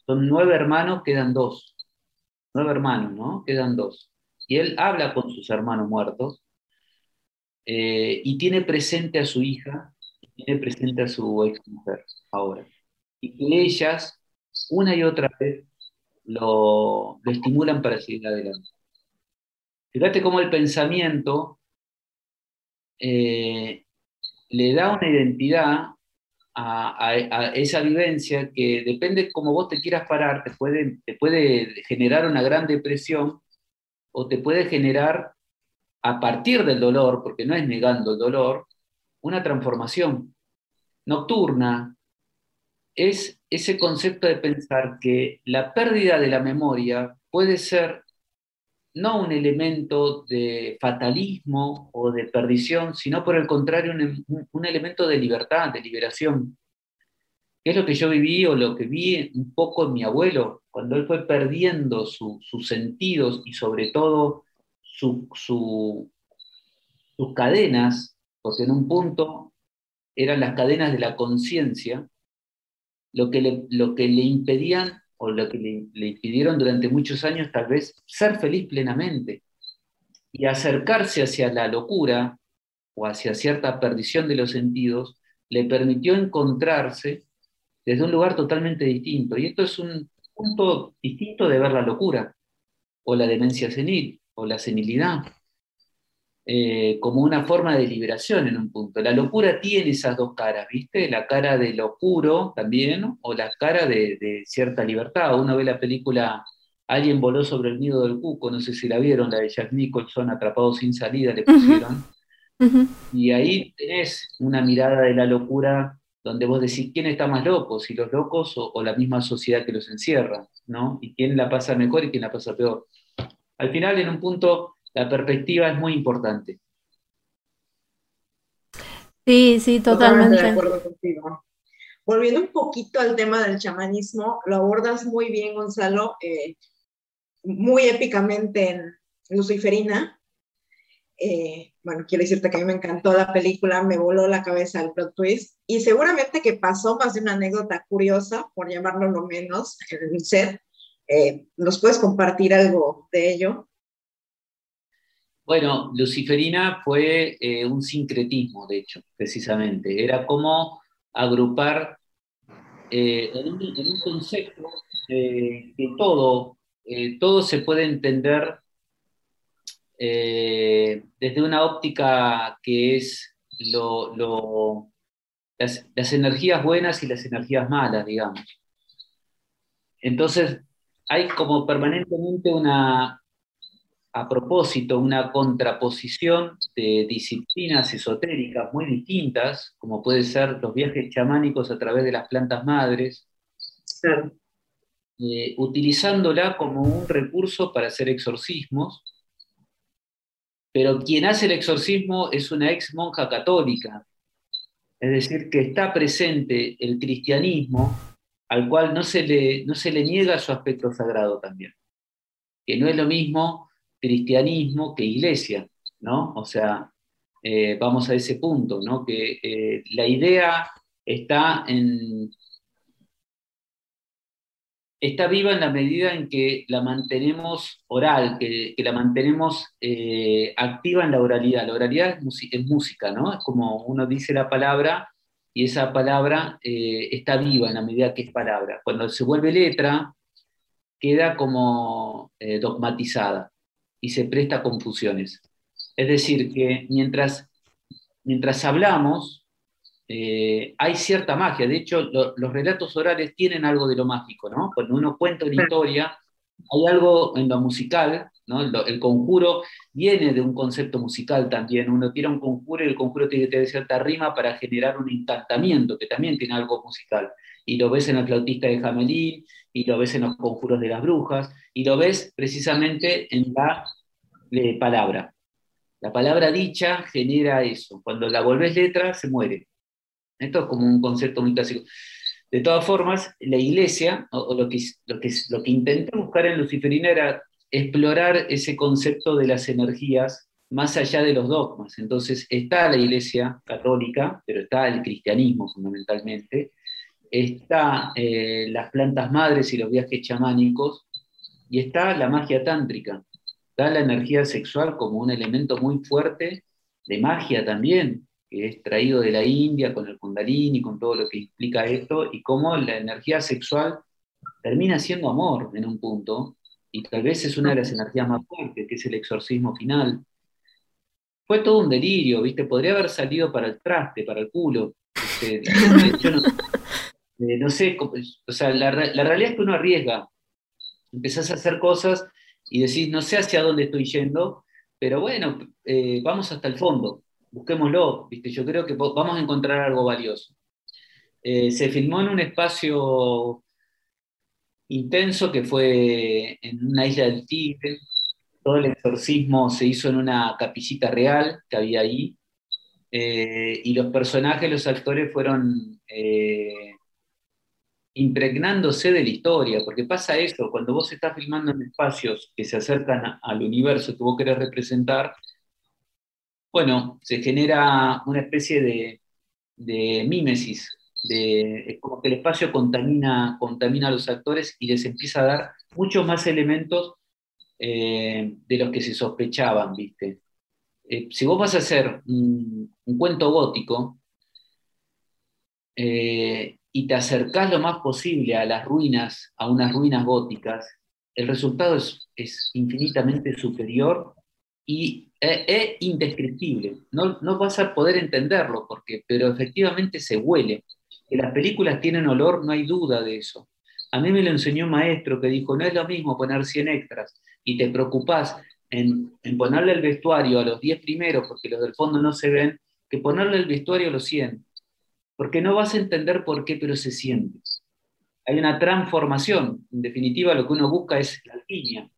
[0.05, 1.75] son nueve hermanos, quedan dos.
[2.53, 3.43] Nueve hermanos, ¿no?
[3.45, 4.11] Quedan dos.
[4.47, 6.43] Y él habla con sus hermanos muertos
[7.65, 9.93] eh, y tiene presente a su hija,
[10.35, 12.67] tiene presente a su ex mujer ahora.
[13.21, 14.19] Y que ellas,
[14.69, 15.65] una y otra vez,
[16.25, 18.69] lo, estimulan para seguir adelante.
[19.91, 21.59] Fíjate cómo el pensamiento
[22.99, 23.85] eh,
[24.49, 25.92] le da una identidad
[26.55, 27.15] a,
[27.55, 32.41] esa vivencia que depende cómo vos te quieras parar, te puede, te puede generar una
[32.41, 33.41] gran depresión
[34.11, 35.33] o te puede generar,
[36.05, 38.67] a partir del dolor, porque no es negando el dolor,
[39.21, 40.35] una transformación
[41.05, 41.95] nocturna.
[42.95, 48.03] Es ese concepto de pensar que la pérdida de la memoria puede ser
[48.95, 53.93] no un elemento de fatalismo o de perdición, sino por el contrario
[54.51, 56.57] un, elemento de libertad, de liberación.
[57.63, 60.63] ¿Qué es lo que yo viví o lo que vi un poco en mi abuelo,
[60.69, 64.43] cuando él fue perdiendo sus sentidos y sobre todo
[64.81, 65.17] sus
[67.35, 69.53] cadenas, porque en un punto
[70.15, 72.07] eran las cadenas de la conciencia,
[73.13, 73.31] lo,
[73.69, 78.39] lo que le impedían o lo que le, impidieron durante muchos años tal vez ser
[78.39, 79.43] feliz plenamente
[80.33, 82.37] y acercarse hacia la locura
[82.93, 85.17] o hacia cierta perdición de los sentidos,
[85.49, 87.23] le permitió encontrarse
[87.85, 89.37] desde un lugar totalmente distinto.
[89.37, 92.35] Y esto es un punto distinto de ver la locura,
[93.05, 95.19] o la demencia senil, o la senilidad.
[96.45, 99.01] Eh, como una forma de liberación en un punto.
[99.01, 101.09] La locura tiene esas dos caras, ¿viste?
[101.09, 105.39] La cara de lo puro también, o la cara de, cierta libertad.
[105.39, 106.43] Uno ve la película
[106.85, 109.71] Alguien voló sobre el nido del cuco, no sé si la vieron, la de Jack
[109.71, 112.03] Nicholson, Atrapado sin salida, le pusieron.
[113.13, 117.79] Y ahí tenés una mirada de la locura donde vos decís, ¿quién está más loco?
[117.79, 120.99] Si los locos o, o la misma sociedad que los encierra, ¿no?
[121.01, 122.87] Y quién la pasa mejor y quién la pasa peor.
[123.57, 126.59] Al final, en un punto, la perspectiva es muy importante.
[129.25, 130.41] Sí, sí, totalmente.
[130.41, 131.45] de acuerdo contigo.
[132.05, 136.57] Volviendo un poquito al tema del chamanismo, lo abordas muy bien, Gonzalo, eh,
[137.43, 138.95] muy épicamente en
[139.29, 140.19] Luciferina.
[141.17, 144.81] Eh, bueno, quiero decirte que a mí me encantó la película, me voló la cabeza
[144.81, 149.25] el plot twist y seguramente que pasó más de una anécdota curiosa, por llamarlo lo
[149.25, 150.59] menos, en el set.
[151.07, 153.69] Eh, ¿Nos puedes compartir algo de ello?
[155.45, 160.03] Bueno, Luciferina fue eh, un sincretismo, de hecho, precisamente.
[160.03, 160.81] Era como
[161.13, 161.97] agrupar
[162.89, 164.69] eh, en, un, concepto
[165.09, 166.57] eh, que todo,
[167.19, 168.59] todo se puede entender
[169.97, 173.35] desde una óptica que es
[173.71, 174.89] lo,
[175.57, 178.41] las, las energías buenas y las energías malas, digamos.
[180.01, 180.61] Entonces,
[181.07, 183.22] hay como permanentemente una,
[184.15, 191.71] a propósito una contraposición de disciplinas esotéricas muy distintas, como puede ser los viajes chamánicos
[191.71, 193.27] a través de las plantas madres,
[195.17, 199.03] eh, utilizándola como un recurso para hacer exorcismos,
[200.71, 204.05] pero quien hace el exorcismo es una ex monja católica,
[204.99, 207.97] es decir, que está presente el cristianismo
[208.47, 211.73] al cual no se le, no se le niega su aspecto sagrado también,
[212.65, 213.69] que no es lo mismo
[214.03, 215.65] cristianismo que iglesia,
[216.01, 216.33] ¿no?
[216.35, 216.91] O sea,
[217.41, 219.05] eh, vamos a ese punto, ¿no?
[219.05, 220.69] Que eh, la idea
[221.05, 222.29] está en,
[224.99, 231.05] está viva en la medida en que la mantenemos oral, que, la mantenemos eh, activa
[231.05, 231.65] en la oralidad.
[231.65, 233.33] La oralidad es, música, ¿no?
[233.33, 235.09] Es como uno dice la palabra
[235.53, 238.81] y esa palabra está viva en la medida que es palabra.
[238.83, 240.13] Cuando se vuelve letra,
[240.99, 243.52] queda como dogmatizada
[244.03, 245.41] y se presta a confusiones.
[245.95, 247.49] Es decir, que mientras,
[248.25, 249.45] mientras hablamos,
[250.09, 251.67] eh, hay cierta magia.
[251.67, 254.71] De hecho, los relatos orales tienen algo de lo mágico, ¿no?
[254.75, 256.17] Cuando uno cuenta una historia,
[256.69, 258.61] hay algo en lo musical, ¿no?
[258.61, 261.89] El, conjuro viene de un concepto musical también.
[261.89, 265.09] Uno tira un conjuro y el conjuro tiene que tener cierta rima para generar un
[265.09, 267.31] encantamiento, que también tiene algo musical.
[267.65, 270.89] Y lo ves en el flautista de Jamelín, y lo ves en los conjuros de
[270.89, 273.85] las brujas, y lo ves precisamente en la
[274.79, 275.33] palabra.
[276.01, 278.01] La palabra dicha genera eso.
[278.03, 279.67] Cuando la volvés letra, se muere.
[280.37, 281.83] Esto es como un concepto muy clásico.
[282.51, 286.59] De todas formas, la iglesia, o, lo, que, lo, que, lo que intenté buscar en
[286.59, 287.41] Luciferina era
[287.71, 291.97] explorar ese concepto de las energías más allá de los dogmas.
[291.97, 296.73] Entonces está la iglesia católica, pero está el cristianismo fundamentalmente,
[297.31, 301.07] está eh, las plantas madres y los viajes chamánicos,
[301.69, 303.23] y está la magia tántrica.
[303.75, 306.63] Está la energía sexual como un elemento muy fuerte
[307.07, 311.27] de magia también, que es traído de la India con el kundalini, con todo lo
[311.27, 313.99] que implica esto, y cómo la energía sexual
[314.61, 316.57] termina siendo amor en un punto,
[316.91, 320.23] y tal vez es una de las energías más fuertes, que es el exorcismo final.
[321.47, 322.65] Fue todo un delirio, ¿viste?
[322.65, 324.93] Podría haber salido para el traste, para el culo.
[325.15, 325.63] Este,
[327.39, 330.29] Eh, no sé, o sea, la, realidad es que uno arriesga,
[331.11, 332.25] empezás a hacer cosas
[332.69, 334.65] y decís, no sé hacia dónde estoy yendo,
[334.99, 338.49] pero bueno, eh, vamos hasta el fondo, busquémoslo, ¿viste?
[338.49, 340.53] yo creo que vamos a encontrar algo valioso.
[341.41, 343.63] Eh, se filmó en un espacio
[344.87, 347.99] intenso que fue en una isla del Tigre,
[348.63, 352.37] todo el exorcismo se hizo en una capillita real que había ahí,
[353.11, 356.01] y los personajes, los actores fueron
[358.15, 362.77] impregnándose de la historia, porque pasa eso, cuando vos estás filmando en espacios que se
[362.77, 365.35] acercan al universo que vos querés representar,
[366.71, 369.21] bueno, se genera una especie de,
[369.75, 370.89] de mímesis,
[371.23, 375.45] de, es como que el espacio contamina, contamina a los actores y les empieza a
[375.45, 377.15] dar muchos más elementos
[377.79, 380.39] eh, de los que se sospechaban, ¿viste?
[381.05, 384.19] Eh, si vos vas a hacer un, cuento gótico,
[385.95, 390.87] eh, y te acercás lo más posible a las ruinas, a unas ruinas góticas,
[391.35, 394.35] el resultado es, es infinitamente superior
[394.85, 396.97] y es, e indescriptible.
[397.11, 400.83] No, no, vas a poder entenderlo, porque, pero efectivamente se huele.
[401.27, 403.67] Que las películas tienen olor, no hay duda de eso.
[404.11, 406.87] A mí me lo enseñó un maestro que dijo, no es lo mismo poner 100
[406.89, 408.55] extras y te preocupás
[408.91, 412.51] en, en ponerle el vestuario a los 10 primeros, porque los del fondo no se
[412.51, 412.79] ven,
[413.09, 414.63] que ponerle el vestuario a los 100
[415.43, 417.59] porque no vas a entender por qué, pero se siente.
[418.45, 419.85] Hay una transformación.
[419.91, 422.09] En definitiva, lo que uno busca es la línea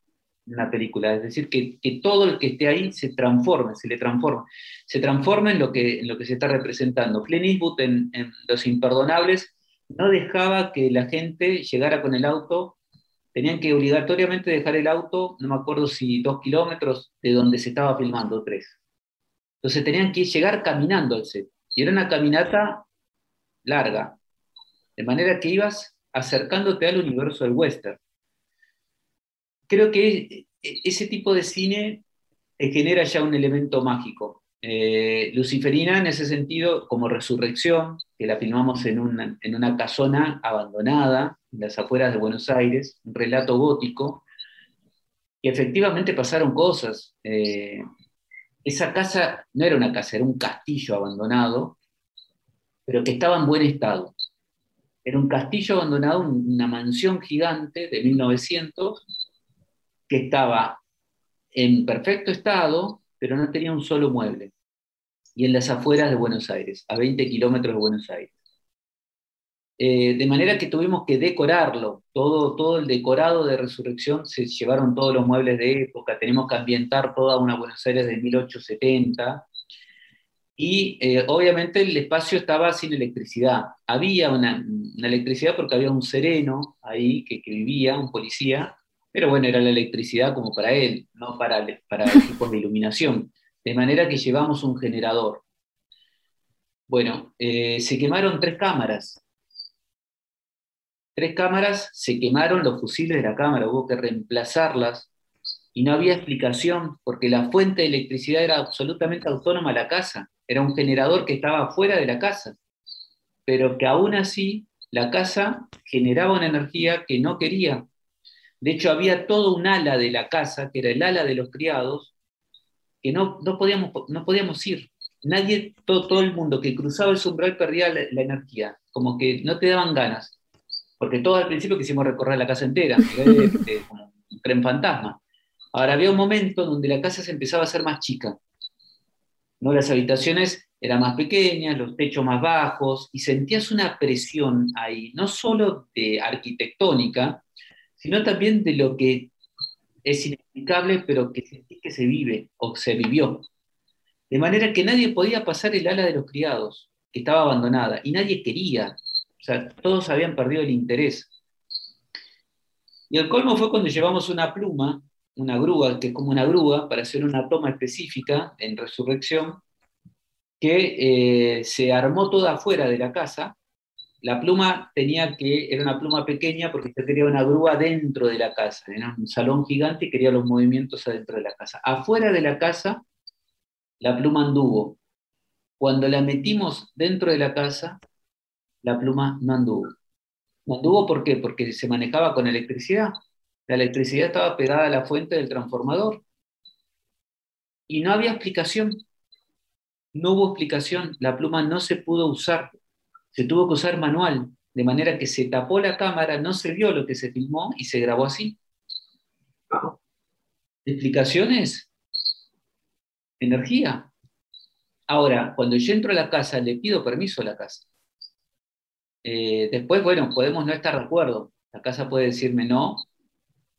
[0.45, 3.97] en una película, es decir, que, todo el que esté ahí se transforme, se le
[3.97, 4.45] transforma,
[4.85, 7.23] se transforma en lo que, en lo que se está representando.
[7.23, 8.11] Clint Eastwood en,
[8.47, 9.55] Los Imperdonables
[9.89, 12.77] no dejaba que la gente llegara con el auto,
[13.33, 17.69] tenían que obligatoriamente dejar el auto, no me acuerdo si dos kilómetros de donde se
[17.69, 18.67] estaba filmando, tres.
[19.63, 21.47] Entonces tenían que llegar caminando al set.
[21.73, 22.84] Y era una caminata
[23.65, 24.17] larga,
[24.95, 27.97] de manera que ibas acercándote al universo del western.
[29.67, 32.03] Creo que ese tipo de cine
[32.57, 34.43] genera ya un elemento mágico.
[34.61, 40.39] Eh, Luciferina, en ese sentido, como resurrección, que la filmamos en una, en una casona
[40.41, 44.23] abandonada, en las afueras de Buenos Aires, un relato gótico,
[45.41, 47.15] y efectivamente pasaron cosas.
[47.23, 47.83] Eh,
[48.63, 51.74] esa casa no era una casa, era un castillo abandonado,
[52.85, 54.15] pero que estaba en buen estado.
[55.03, 59.05] Era un castillo abandonado, una mansión gigante de 1900,
[60.07, 60.79] que estaba
[61.51, 64.51] en perfecto estado, pero no tenía un solo mueble.
[65.35, 68.31] Y en las afueras de Buenos Aires, a 20 kilómetros de Buenos Aires.
[69.77, 74.95] Eh, de manera que tuvimos que decorarlo, todo, todo el decorado de resurrección, se llevaron
[74.95, 79.45] todos los muebles de época, tenemos que ambientar toda una Buenos Aires de 1870,
[80.55, 83.65] y eh, obviamente el espacio estaba sin electricidad.
[83.85, 84.65] Había una,
[84.97, 88.75] electricidad porque había un sereno ahí que, vivía, un policía,
[89.11, 93.33] pero bueno, era la electricidad como para él, no para, para equipos de iluminación.
[93.63, 95.43] De manera que llevamos un generador.
[96.87, 99.21] Bueno, eh, se quemaron tres cámaras.
[101.15, 105.09] Tres cámaras, se quemaron los fusiles de la cámara, hubo que reemplazarlas
[105.73, 110.29] y no había explicación porque la fuente de electricidad era absolutamente autónoma a la casa
[110.47, 112.57] era un generador que estaba fuera de la casa,
[113.45, 117.85] pero que aún así la casa generaba una energía que no quería.
[118.59, 121.49] De hecho, había todo un ala de la casa, que era el ala de los
[121.49, 122.15] criados,
[123.01, 124.89] que no, no, podíamos, no podíamos ir.
[125.23, 129.59] Nadie, todo, todo el mundo que cruzaba el umbral perdía la, energía, como que no
[129.59, 130.39] te daban ganas.
[130.97, 132.97] Porque todos al principio quisimos recorrer la casa entera,
[133.87, 135.19] como un tren fantasma.
[135.73, 138.37] Ahora había un momento donde la casa se empezaba a hacer más chica
[139.65, 139.73] ¿no?
[139.73, 145.27] Las habitaciones eran más pequeñas, los techos más bajos, y sentías una presión ahí, no
[145.27, 147.43] solo de arquitectónica,
[147.95, 149.31] sino también de lo que
[150.03, 153.41] es inexplicable, pero que sentí que se vive o se vivió.
[154.29, 158.11] De manera que nadie podía pasar el ala de los criados, que estaba abandonada, y
[158.11, 158.95] nadie quería.
[159.41, 161.27] O sea, todos habían perdido el interés.
[163.09, 165.01] Y el colmo fue cuando llevamos una pluma
[165.35, 169.55] una grúa, que es como una grúa, para hacer una toma específica en resurrección,
[170.59, 173.57] que eh, se armó toda afuera de la casa.
[174.21, 178.39] La pluma tenía que, era una pluma pequeña porque se quería una grúa dentro de
[178.39, 181.79] la casa, era un salón gigante y quería los movimientos adentro de la casa.
[181.83, 183.03] Afuera de la casa,
[183.99, 184.97] la pluma anduvo.
[185.77, 187.99] Cuando la metimos dentro de la casa,
[188.83, 189.87] la pluma no anduvo.
[190.65, 191.37] No anduvo ¿por qué?
[191.37, 193.09] Porque se manejaba con electricidad.
[193.67, 196.23] La electricidad estaba pegada a la fuente del transformador.
[197.87, 198.95] Y no había explicación.
[200.13, 201.15] No hubo explicación.
[201.19, 202.71] La pluma no se pudo usar.
[203.31, 204.49] Se tuvo que usar manual.
[204.73, 207.85] De manera que se tapó la cámara, no se vio lo que se filmó y
[207.85, 208.57] se grabó así.
[210.85, 211.89] ¿Explicaciones?
[213.39, 214.11] Energía.
[215.07, 217.87] Ahora, cuando yo entro a la casa, le pido permiso a la casa.
[219.23, 221.51] Eh, después, bueno, podemos no estar de acuerdo.
[221.73, 222.97] La casa puede decirme no,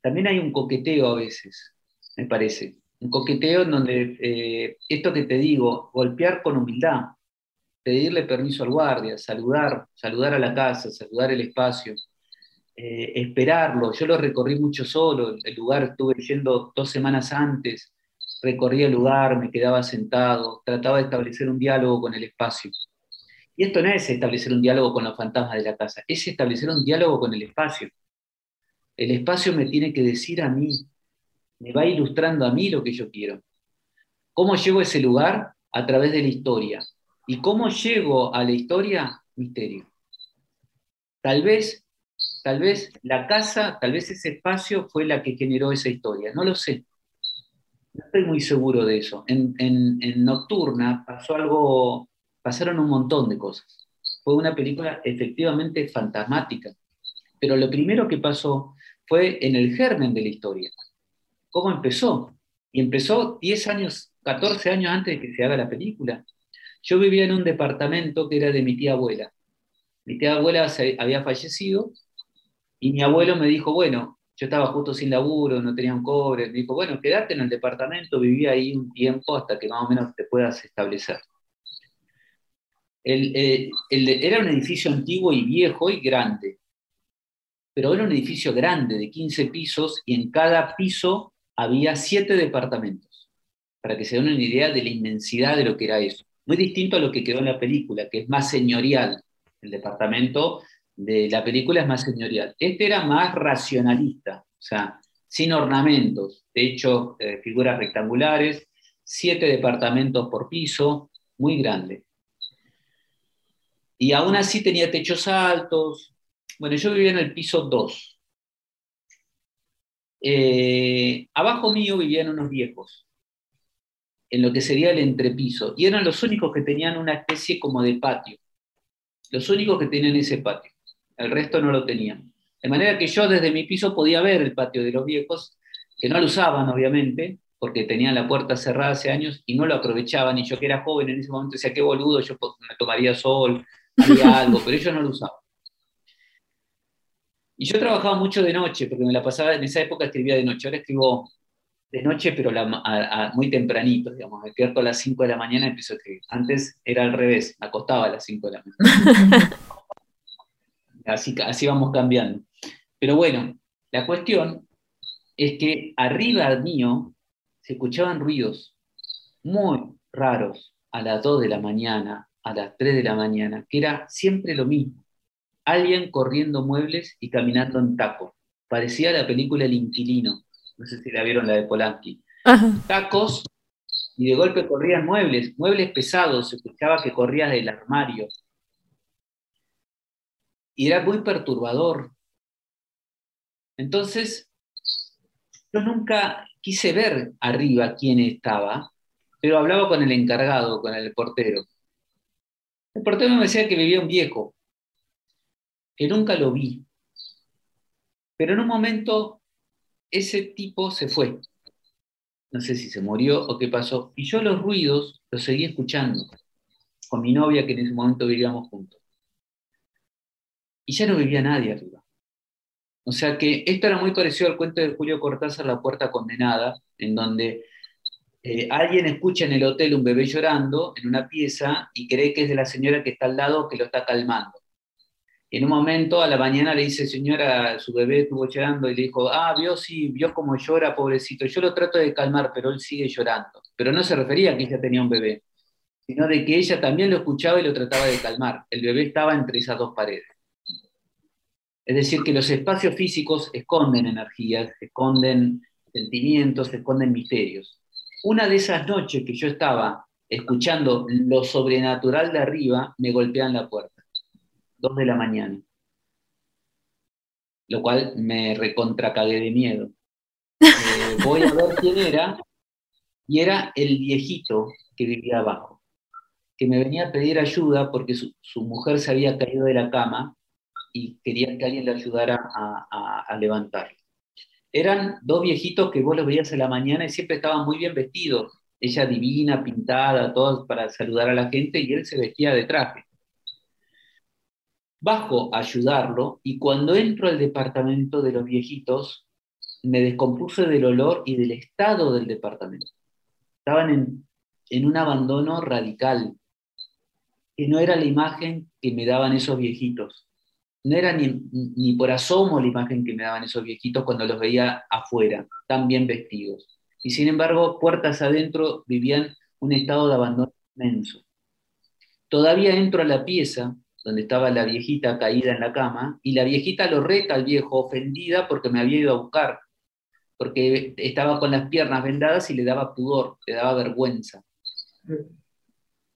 [0.01, 1.73] también hay un coqueteo a veces,
[2.15, 2.77] me parece.
[2.99, 7.01] Un coqueteo en donde, eh, esto que te digo, golpear con humildad,
[7.83, 11.95] pedirle permiso al guardia, saludar, saludar a la casa, saludar el espacio,
[12.75, 13.93] eh, esperarlo.
[13.93, 17.93] Yo lo recorrí mucho solo, el lugar estuve yendo dos semanas antes,
[18.41, 22.71] recorrí el lugar, me quedaba sentado, trataba de establecer un diálogo con el espacio.
[23.55, 26.69] Y esto no es establecer un diálogo con los fantasmas de la casa, es establecer
[26.69, 27.89] un diálogo con el espacio.
[28.97, 30.71] El espacio me tiene que decir a mí,
[31.59, 33.41] me va ilustrando a mí lo que yo quiero.
[34.33, 35.53] ¿Cómo llego a ese lugar?
[35.71, 36.83] A través de la historia.
[37.27, 39.21] ¿Y cómo llego a la historia?
[39.35, 39.87] Misterio.
[41.21, 41.85] Tal vez,
[42.43, 46.31] tal vez la casa, tal vez ese espacio fue la que generó esa historia.
[46.33, 46.85] No lo sé.
[47.93, 49.23] No estoy muy seguro de eso.
[49.27, 52.09] En, en Nocturna pasó algo,
[52.41, 53.87] pasaron un montón de cosas.
[54.23, 56.71] Fue una película efectivamente fantasmática.
[57.39, 58.75] Pero lo primero que pasó
[59.07, 60.71] fue en el germen de la historia.
[61.49, 62.35] ¿Cómo empezó?
[62.71, 66.23] Y empezó 10 años, 14 años antes de que se haga la película.
[66.83, 69.31] Yo vivía en un departamento que era de mi tía abuela.
[70.05, 70.67] Mi tía abuela
[70.99, 71.91] había fallecido
[72.79, 76.47] y mi abuelo me dijo, bueno, yo estaba justo sin laburo, no tenía un cobre,
[76.47, 79.89] me dijo, bueno, quédate en el departamento, viví ahí un tiempo hasta que más o
[79.89, 81.17] menos te puedas establecer.
[83.03, 86.59] Eh, era un edificio antiguo y viejo y grande
[87.77, 93.29] pero era un edificio grande de 15 pisos y en cada piso había siete departamentos,
[93.81, 96.25] para que se den una idea de la inmensidad de lo que era eso.
[96.47, 99.21] Muy distinto a lo que quedó en la película, que es más señorial.
[99.61, 100.63] El departamento
[100.95, 102.55] de la película es más señorial.
[102.57, 108.67] Este era más racionalista, o sea, sin ornamentos, de hecho, eh, figuras rectangulares,
[109.03, 112.05] siete departamentos por piso, muy grande.
[113.99, 116.16] Y aún así tenía techos altos,
[116.59, 118.19] bueno, yo vivía en el piso 2.
[120.21, 123.07] Eh, abajo mío vivían unos viejos,
[124.29, 127.81] en lo que sería el entrepiso, y eran los únicos que tenían una especie como
[127.81, 128.37] de patio.
[129.31, 130.71] Los únicos que tenían ese patio.
[131.17, 132.33] El resto no lo tenían.
[132.61, 135.57] De manera que yo desde mi piso podía ver el patio de los viejos,
[135.97, 139.75] que no lo usaban, obviamente, porque tenían la puerta cerrada hace años y no lo
[139.75, 140.37] aprovechaban.
[140.37, 142.37] Y yo que era joven en ese momento decía, qué boludo, yo
[142.69, 143.65] me tomaría sol,
[143.97, 145.46] haría algo, pero ellos no lo usaban.
[147.57, 150.43] Y yo trabajaba mucho de noche, porque me la pasaba, en esa época escribía de
[150.43, 151.31] noche, ahora escribo
[151.91, 152.51] de noche, pero
[153.33, 156.21] muy tempranito, digamos, me despierto a las 5 de la mañana y empiezo a escribir.
[156.29, 159.49] Antes era al revés, me acostaba a las 5 de la mañana.
[161.05, 162.41] así, así vamos cambiando.
[162.99, 163.57] Pero bueno,
[163.91, 164.67] la cuestión
[165.35, 167.13] es que arriba mío
[167.61, 168.75] se escuchaban ruidos
[169.43, 169.79] muy
[170.11, 174.05] raros a las 2 de la mañana, a las 3 de la mañana, que era
[174.09, 175.03] siempre lo mismo.
[175.67, 178.37] Alguien corriendo muebles y caminando en taco.
[178.69, 180.45] Parecía la película El Inquilino.
[180.77, 182.23] No sé si la vieron, la de Polanski.
[182.87, 183.43] Tacos
[184.15, 188.29] y de golpe corrían muebles, muebles pesados, se escuchaba que corrías del armario.
[190.73, 192.11] Y era muy perturbador.
[193.75, 194.49] Entonces,
[195.73, 198.89] yo nunca quise ver arriba quién estaba,
[199.41, 201.65] pero hablaba con el encargado, con el portero.
[202.93, 204.55] El portero me decía que vivía un viejo,
[205.97, 206.85] que nunca lo vi.
[208.37, 209.41] Pero en un momento
[210.11, 211.39] ese tipo se fue.
[212.51, 214.13] No sé si se murió o qué pasó.
[214.15, 216.23] Y yo los ruidos los seguí escuchando
[217.09, 219.01] con mi novia que en ese momento vivíamos juntos.
[220.85, 222.03] Y ya no vivía nadie arriba.
[223.03, 226.75] O sea que esto era muy parecido al cuento de Julio Cortázar, La puerta condenada,
[226.97, 227.65] en donde
[228.43, 232.43] eh, alguien escucha en el hotel un bebé llorando en una pieza y cree que
[232.43, 234.56] es de la señora que está al lado que lo está calmando.
[235.49, 239.03] En un momento, a la mañana, le dice, señora, su bebé estuvo llorando y le
[239.03, 241.45] dijo, ah, vio, sí, vio cómo llora, pobrecito.
[241.45, 243.61] Yo lo trato de calmar, pero él sigue llorando.
[243.75, 245.43] Pero no se refería a que ella tenía un bebé,
[246.05, 248.65] sino de que ella también lo escuchaba y lo trataba de calmar.
[248.69, 250.27] El bebé estaba entre esas dos paredes.
[251.85, 255.61] Es decir, que los espacios físicos esconden energías, esconden
[255.93, 257.79] sentimientos, esconden misterios.
[258.25, 263.69] Una de esas noches que yo estaba escuchando lo sobrenatural de arriba, me golpean la
[263.69, 263.96] puerta.
[264.95, 265.59] De la mañana.
[267.67, 269.89] Lo cual me recontracagué de miedo.
[270.59, 272.37] Eh, voy a ver quién era,
[273.27, 275.81] y era el viejito que vivía abajo,
[276.57, 280.37] que me venía a pedir ayuda porque su mujer se había caído de la cama
[280.93, 283.97] y quería que alguien le ayudara a, a, levantarlo.
[284.71, 287.93] Eran dos viejitos que vos los veías en la mañana y siempre estaban muy bien
[287.93, 288.53] vestidos.
[288.79, 293.06] Ella divina, pintada, todos para saludar a la gente y él se vestía de traje.
[294.99, 299.27] Bajo a ayudarlo y cuando entro al departamento de los viejitos,
[299.83, 302.91] me descompuse del olor y del estado del departamento.
[303.59, 304.27] Estaban en,
[304.69, 306.35] en un abandono radical,
[307.55, 310.27] que no era la imagen que me daban esos viejitos
[310.87, 314.85] no era ni, por asomo la imagen que me daban esos viejitos cuando los veía
[314.89, 316.79] afuera, tan bien vestidos.
[317.03, 321.23] Y sin embargo, puertas adentro vivían un estado de abandono inmenso.
[322.29, 326.43] Todavía entro a la pieza donde estaba la viejita caída en la cama, y la
[326.43, 329.59] viejita lo reta al viejo, ofendida porque me había ido a buscar,
[330.37, 334.43] porque estaba con las piernas vendadas y le daba pudor, le daba vergüenza.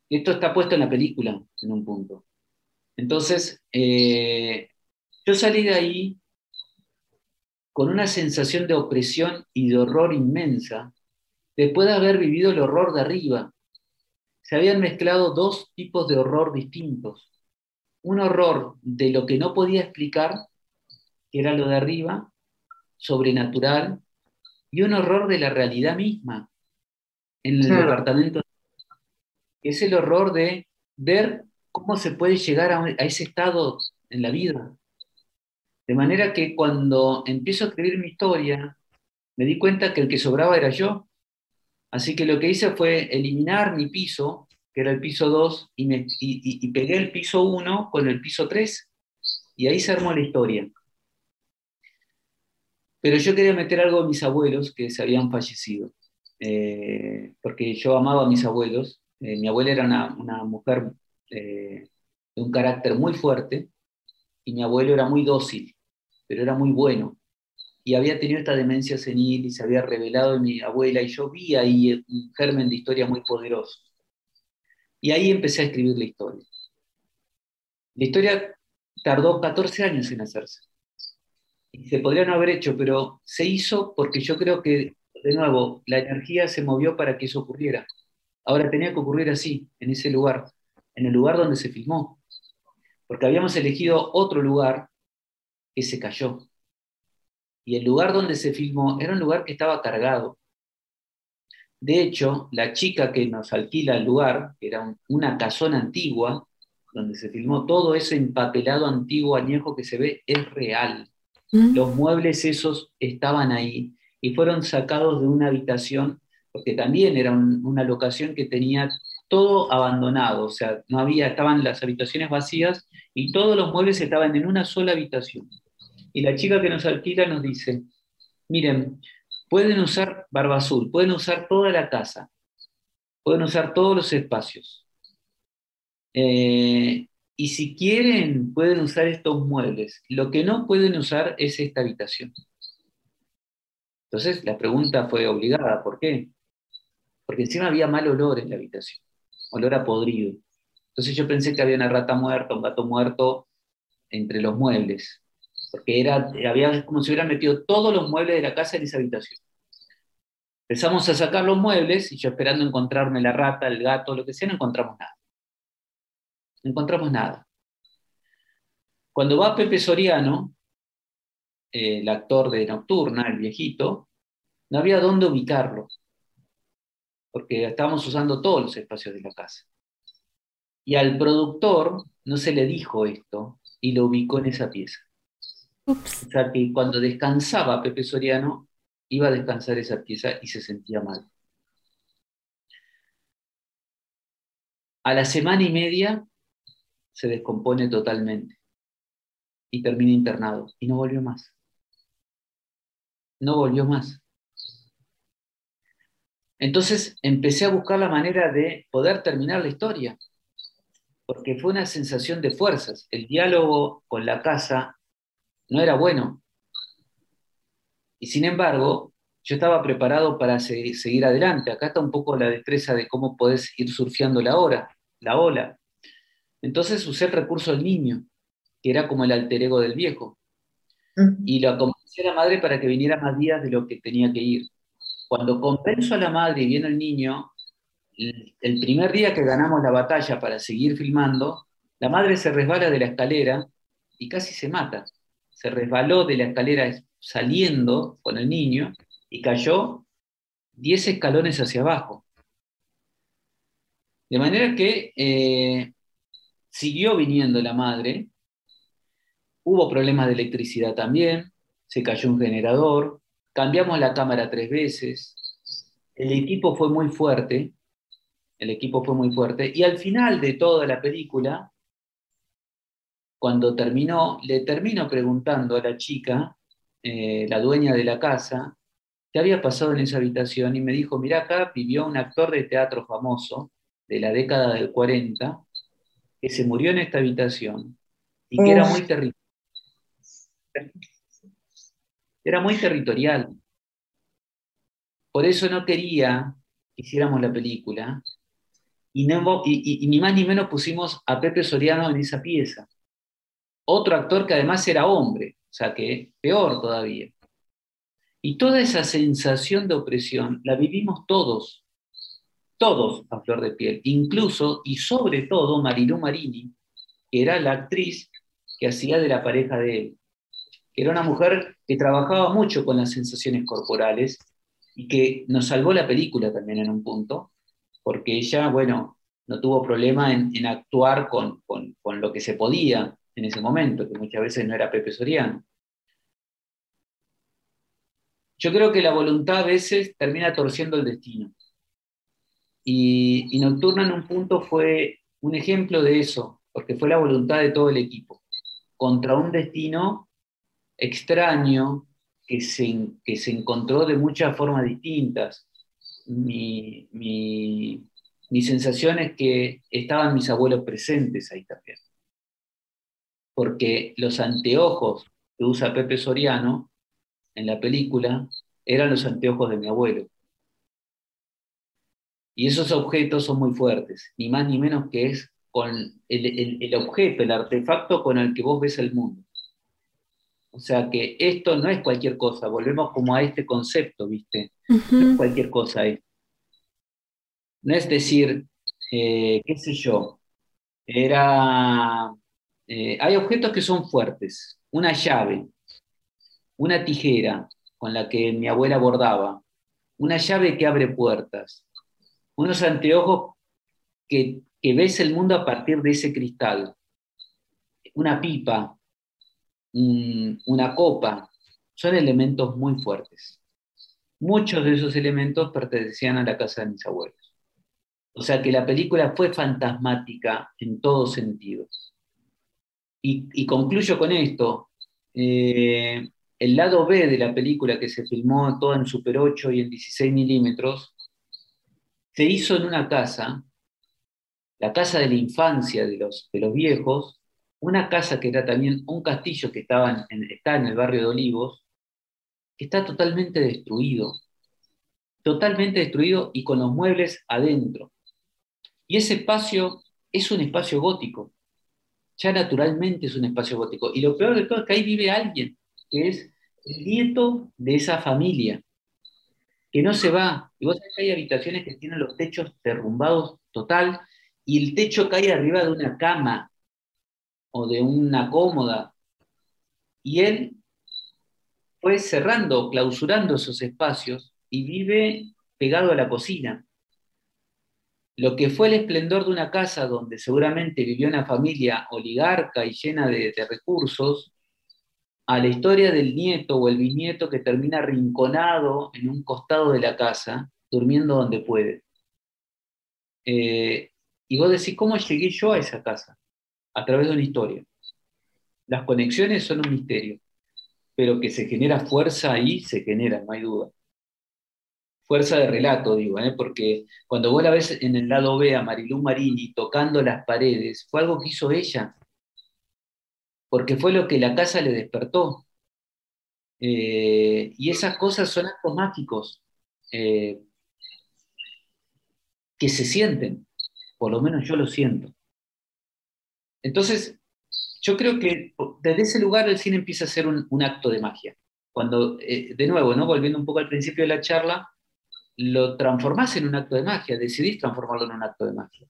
[0.10, 2.26] Esto está puesto en la película, en un punto.
[2.98, 4.70] Entonces, eh,
[5.26, 6.22] yo salí de ahí
[7.72, 10.94] con una sensación de opresión y de horror inmensa,
[11.56, 13.54] después de haber vivido el horror de arriba.
[14.42, 17.31] Se habían mezclado dos tipos de horror distintos.
[18.04, 20.36] Un horror de lo que no podía explicar,
[21.32, 22.32] que era lo de arriba,
[22.98, 24.00] sobrenatural,
[24.72, 26.50] y un horror de la realidad misma,
[27.44, 28.42] en el departamento.
[29.62, 33.80] Es el horror de ver cómo se puede llegar a, ese estado
[34.10, 34.76] en la vida.
[35.88, 38.78] De manera que cuando empiezo a escribir mi historia,
[39.36, 41.08] me di cuenta que el que sobraba era yo.
[41.92, 45.88] Así que lo que hice fue eliminar mi piso, que era el piso 2, y,
[46.20, 48.90] y, pegué el piso 1 con el piso 3.
[49.56, 50.68] Y ahí se armó la historia.
[53.02, 55.92] Pero yo quería meter algo a mis abuelos que se habían fallecido,
[56.40, 59.02] eh, porque yo amaba a mis abuelos.
[59.20, 60.92] Eh, mi abuela era una, mujer
[61.32, 61.90] eh,
[62.36, 63.70] de un carácter muy fuerte,
[64.46, 65.76] y mi abuelo era muy dócil,
[66.28, 67.18] pero era muy bueno.
[67.84, 71.30] Y había tenido esta demencia senil y se había revelado en mi abuela, y yo
[71.30, 73.80] vi ahí un germen de historia muy poderoso.
[75.02, 76.46] Y ahí empecé a escribir la historia.
[77.96, 78.56] La historia
[79.04, 80.62] tardó 14 años en hacerse.
[81.90, 86.00] Se podría no haber hecho, pero se hizo porque yo creo que, de nuevo, la
[86.00, 87.86] energía se movió para que eso ocurriera.
[88.46, 90.46] Ahora tenía que ocurrir así, en ese lugar
[90.96, 92.20] en el lugar donde se filmó,
[93.08, 94.90] porque habíamos elegido otro lugar
[95.76, 96.40] que se cayó.
[97.66, 100.38] Y el lugar donde se filmó era un lugar que estaba cargado.
[101.82, 106.46] De hecho, la chica que nos alquila el lugar, que era una casona antigua,
[106.94, 111.10] donde se filmó todo ese empapelado antiguo añejo que se ve, es real.
[111.52, 111.74] Mm.
[111.74, 116.22] Los muebles esos estaban ahí y fueron sacados de una habitación,
[116.52, 118.92] porque también era una locación que tenía
[119.28, 124.36] todo abandonado, o sea, no había, estaban las habitaciones vacías y todos los muebles estaban
[124.36, 125.50] en una sola habitación.
[126.14, 127.82] Y la chica que nos alquila nos dice,
[128.50, 129.00] miren,
[129.52, 132.32] pueden usar Barba Azul, pueden usar toda la casa,
[133.22, 134.88] pueden usar todos los espacios.
[136.14, 140.02] Eh, y si quieren, pueden usar estos muebles.
[140.08, 142.34] Lo que no pueden usar es esta habitación.
[144.06, 146.30] Entonces la pregunta fue obligada, ¿por qué?
[147.26, 149.04] Porque encima había mal olor en la habitación
[149.52, 150.38] olor a podrido.
[150.90, 153.48] Entonces yo pensé que había una rata muerta, un gato muerto
[154.10, 155.21] entre los muebles,
[155.72, 156.16] porque era,
[156.50, 159.40] había como si hubieran metido todos los muebles de la casa en esa habitación.
[160.68, 164.34] Empezamos a sacar los muebles y yo esperando encontrarme la rata, el gato, lo que
[164.34, 165.16] sea, no encontramos nada.
[166.64, 167.48] No encontramos nada.
[169.14, 170.54] Cuando va Pepe Soriano,
[171.72, 174.10] el actor de Nocturna, el viejito,
[174.70, 175.88] no había dónde ubicarlo
[177.32, 179.64] porque estábamos usando todos los espacios de la casa.
[180.84, 185.00] Y al productor no se le dijo esto y lo ubicó en esa pieza.
[185.86, 188.68] O sea que cuando descansaba Pepe Soriano,
[189.10, 191.30] iba a descansar esa pieza y se sentía mal.
[195.04, 196.26] A la semana y media
[197.12, 198.60] se descompone totalmente
[199.72, 201.54] y termina internado y no volvió más.
[203.40, 204.22] No volvió más.
[206.60, 210.18] Entonces empecé a buscar la manera de poder terminar la historia,
[211.26, 213.08] porque fue una sensación de fuerzas.
[213.10, 215.00] El diálogo con la casa
[215.72, 216.42] no era bueno.
[218.20, 219.14] Y sin embargo,
[219.44, 221.72] yo estaba preparado para seguir adelante.
[221.72, 224.90] Acá está un poco la destreza de cómo podés ir surfeando la hora,
[225.22, 225.78] la ola.
[226.62, 228.24] Entonces usé el recurso del niño,
[228.84, 230.38] que era como el alter ego del viejo.
[231.46, 234.32] Y lo convencí a la madre para que viniera más días de lo que tenía
[234.32, 234.68] que ir.
[235.30, 237.52] Cuando convenzo a la madre y viene el niño,
[238.18, 241.66] el primer día que ganamos la batalla para seguir filmando,
[242.00, 243.66] la madre se resbala de la escalera
[244.18, 245.06] y casi se mata.
[245.62, 248.94] Se resbaló de la escalera saliendo con el niño
[249.30, 250.06] y cayó
[250.74, 252.26] 10 escalones hacia abajo.
[254.30, 255.94] De manera que eh,
[256.70, 258.30] siguió viniendo la madre,
[259.64, 261.54] hubo problemas de electricidad también,
[261.86, 263.22] se cayó un generador,
[263.54, 265.36] Cambiamos la cámara tres veces.
[266.16, 267.74] El equipo fue muy fuerte.
[268.58, 269.72] El equipo fue muy fuerte.
[269.74, 271.72] Y al final de toda la película,
[273.42, 276.56] cuando terminó, le termino preguntando a la chica,
[277.02, 278.78] eh, la dueña de la casa,
[279.34, 282.66] qué había pasado en esa habitación y me dijo, mira acá vivió un actor de
[282.66, 283.72] teatro famoso
[284.08, 285.60] de la década del 40
[286.40, 287.98] que se murió en esta habitación
[288.48, 289.36] y que era muy terrible
[292.44, 293.56] era muy territorial.
[295.32, 296.54] Por eso no quería
[296.96, 298.22] que hiciéramos la película
[299.14, 302.88] y, ni más ni menos pusimos a Pepe Soriano en esa pieza.
[303.86, 307.30] Otro actor que además era hombre, o sea que peor todavía.
[308.42, 311.86] Y toda esa sensación de opresión la vivimos todos,
[312.78, 316.74] todos a flor de piel, incluso y sobre todo Marilú Marini,
[317.32, 318.32] que era la actriz
[318.80, 320.18] que hacía de la pareja de él
[320.94, 324.40] que era una mujer que trabajaba mucho con las sensaciones corporales
[324.96, 327.52] y que nos salvó la película también en un punto,
[328.04, 329.18] porque ella, bueno,
[329.48, 334.18] no tuvo problema en, actuar con, con, lo que se podía en ese momento, que
[334.18, 335.64] muchas veces no era Pepe Soriano.
[338.58, 341.52] Yo creo que la voluntad a veces termina torciendo el destino.
[342.84, 347.72] Y, Nocturna en un punto fue un ejemplo de eso, porque fue la voluntad de
[347.72, 348.44] todo el equipo,
[348.96, 350.30] contra un destino
[350.98, 352.08] extraño
[352.46, 355.68] que se, que se encontró de muchas formas distintas.
[356.28, 357.08] Mi,
[358.62, 361.98] sensación es que estaban mis abuelos presentes ahí también.
[363.62, 366.90] Porque los anteojos que usa Pepe Soriano
[367.54, 368.50] en la película
[368.84, 370.26] eran los anteojos de mi abuelo.
[372.56, 377.44] Y esos objetos son muy fuertes, ni más ni menos que es con el objeto,
[377.44, 379.44] el artefacto con el que vos ves el mundo.
[380.72, 384.72] O sea que esto no es cualquier cosa, volvemos como a este concepto, ¿viste?
[384.88, 386.26] No es cualquier cosa esto.
[387.84, 388.66] No es decir,
[389.12, 390.40] eh, qué sé yo,
[391.06, 392.34] era...
[392.94, 395.66] Eh, hay objetos que son fuertes, una llave,
[396.76, 399.64] una tijera con la que mi abuela bordaba,
[400.18, 401.86] una llave que abre puertas,
[402.54, 403.56] unos anteojos
[404.28, 406.94] que, que ves el mundo a partir de ese cristal,
[408.14, 408.98] una pipa,
[409.94, 411.50] una copa,
[411.94, 413.62] son elementos muy fuertes.
[414.38, 417.54] Muchos de esos elementos pertenecían a la casa de mis abuelos.
[418.34, 422.12] O sea que la película fue fantasmática en todos sentidos.
[423.22, 424.90] Y, concluyo con esto.
[425.34, 429.82] Eh, el lado B de la película que se filmó toda en Super 8 y
[429.82, 431.16] en 16 milímetros,
[432.34, 433.64] se hizo en una casa,
[434.80, 437.40] la casa de la infancia de los, de los viejos,
[437.80, 441.28] una casa que era también un castillo que estaba en, está en el barrio de
[441.28, 441.84] Olivos,
[442.78, 444.34] que está totalmente destruido,
[445.44, 448.12] totalmente destruido y con los muebles adentro.
[449.08, 450.02] Y ese espacio
[450.32, 451.54] es un espacio gótico,
[452.42, 454.12] ya naturalmente es un espacio gótico.
[454.14, 455.78] Y lo peor de todo es que ahí vive alguien,
[456.10, 456.50] que es
[456.86, 458.82] el nieto de esa familia,
[459.92, 460.72] que no se va.
[460.80, 464.20] Y vos sabés que hay habitaciones que tienen los techos derrumbados total
[464.66, 466.72] y el techo cae arriba de una cama
[467.72, 469.14] o de una cómoda.
[470.24, 470.78] Y él
[472.00, 475.46] fue cerrando, clausurando esos espacios y vive
[475.78, 476.84] pegado a la cocina.
[478.38, 482.94] Lo que fue el esplendor de una casa donde seguramente vivió una familia oligarca y
[482.94, 484.54] llena de, recursos,
[485.48, 490.00] a la historia del nieto o el bisnieto que termina rinconado en un costado de
[490.00, 492.04] la casa, durmiendo donde puede.
[493.46, 494.12] Eh,
[494.48, 496.38] y vos decís, ¿cómo llegué yo a esa casa?
[496.94, 497.84] a través de una historia.
[498.88, 500.40] Las conexiones son un misterio,
[501.16, 503.92] pero que se genera fuerza ahí, se genera, no hay duda.
[505.32, 506.54] Fuerza de relato, digo, ¿eh?
[506.58, 511.08] porque cuando vos la ves en el lado B a Marilú Marini tocando las paredes,
[511.10, 512.18] fue algo que hizo ella,
[513.70, 515.66] porque fue lo que la casa le despertó.
[516.82, 519.62] Eh, y esas cosas son actos mágicos
[520.12, 520.60] eh,
[522.78, 523.66] que se sienten,
[524.18, 525.34] por lo menos yo lo siento.
[526.84, 527.40] Entonces,
[528.02, 531.56] yo creo que desde ese lugar el cine empieza a ser un, acto de magia.
[531.94, 533.26] Cuando, eh, de nuevo, ¿no?
[533.26, 534.91] volviendo un poco al principio de la charla,
[535.70, 539.08] lo transformás en un acto de magia, decidís transformarlo en un acto de magia.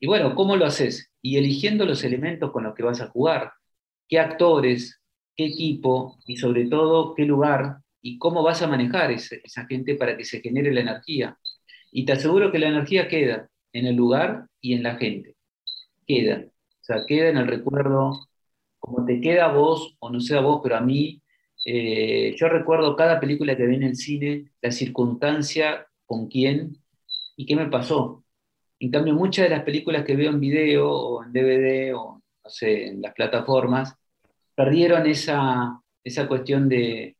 [0.00, 1.10] Y bueno, ¿cómo lo haces?
[1.22, 3.52] Y eligiendo los elementos con los que vas a jugar,
[4.08, 5.00] qué actores,
[5.36, 10.16] qué equipo y sobre todo qué lugar y cómo vas a manejar esa gente para
[10.16, 11.36] que se genere la energía.
[11.90, 15.34] Y te aseguro que la energía queda en el lugar y en la gente.
[16.06, 16.44] Queda
[16.88, 18.28] sea, queda en el recuerdo,
[18.78, 21.22] como te queda a vos, o no sé a vos, pero a mí,
[21.64, 26.78] eh, yo recuerdo cada película que vi en el cine, la circunstancia, con quién
[27.36, 28.24] y qué me pasó.
[28.80, 32.50] En cambio, muchas de las películas que veo en video o en DVD o, no
[32.50, 33.94] sé, en las plataformas,
[34.54, 37.16] perdieron esa, esa cuestión de,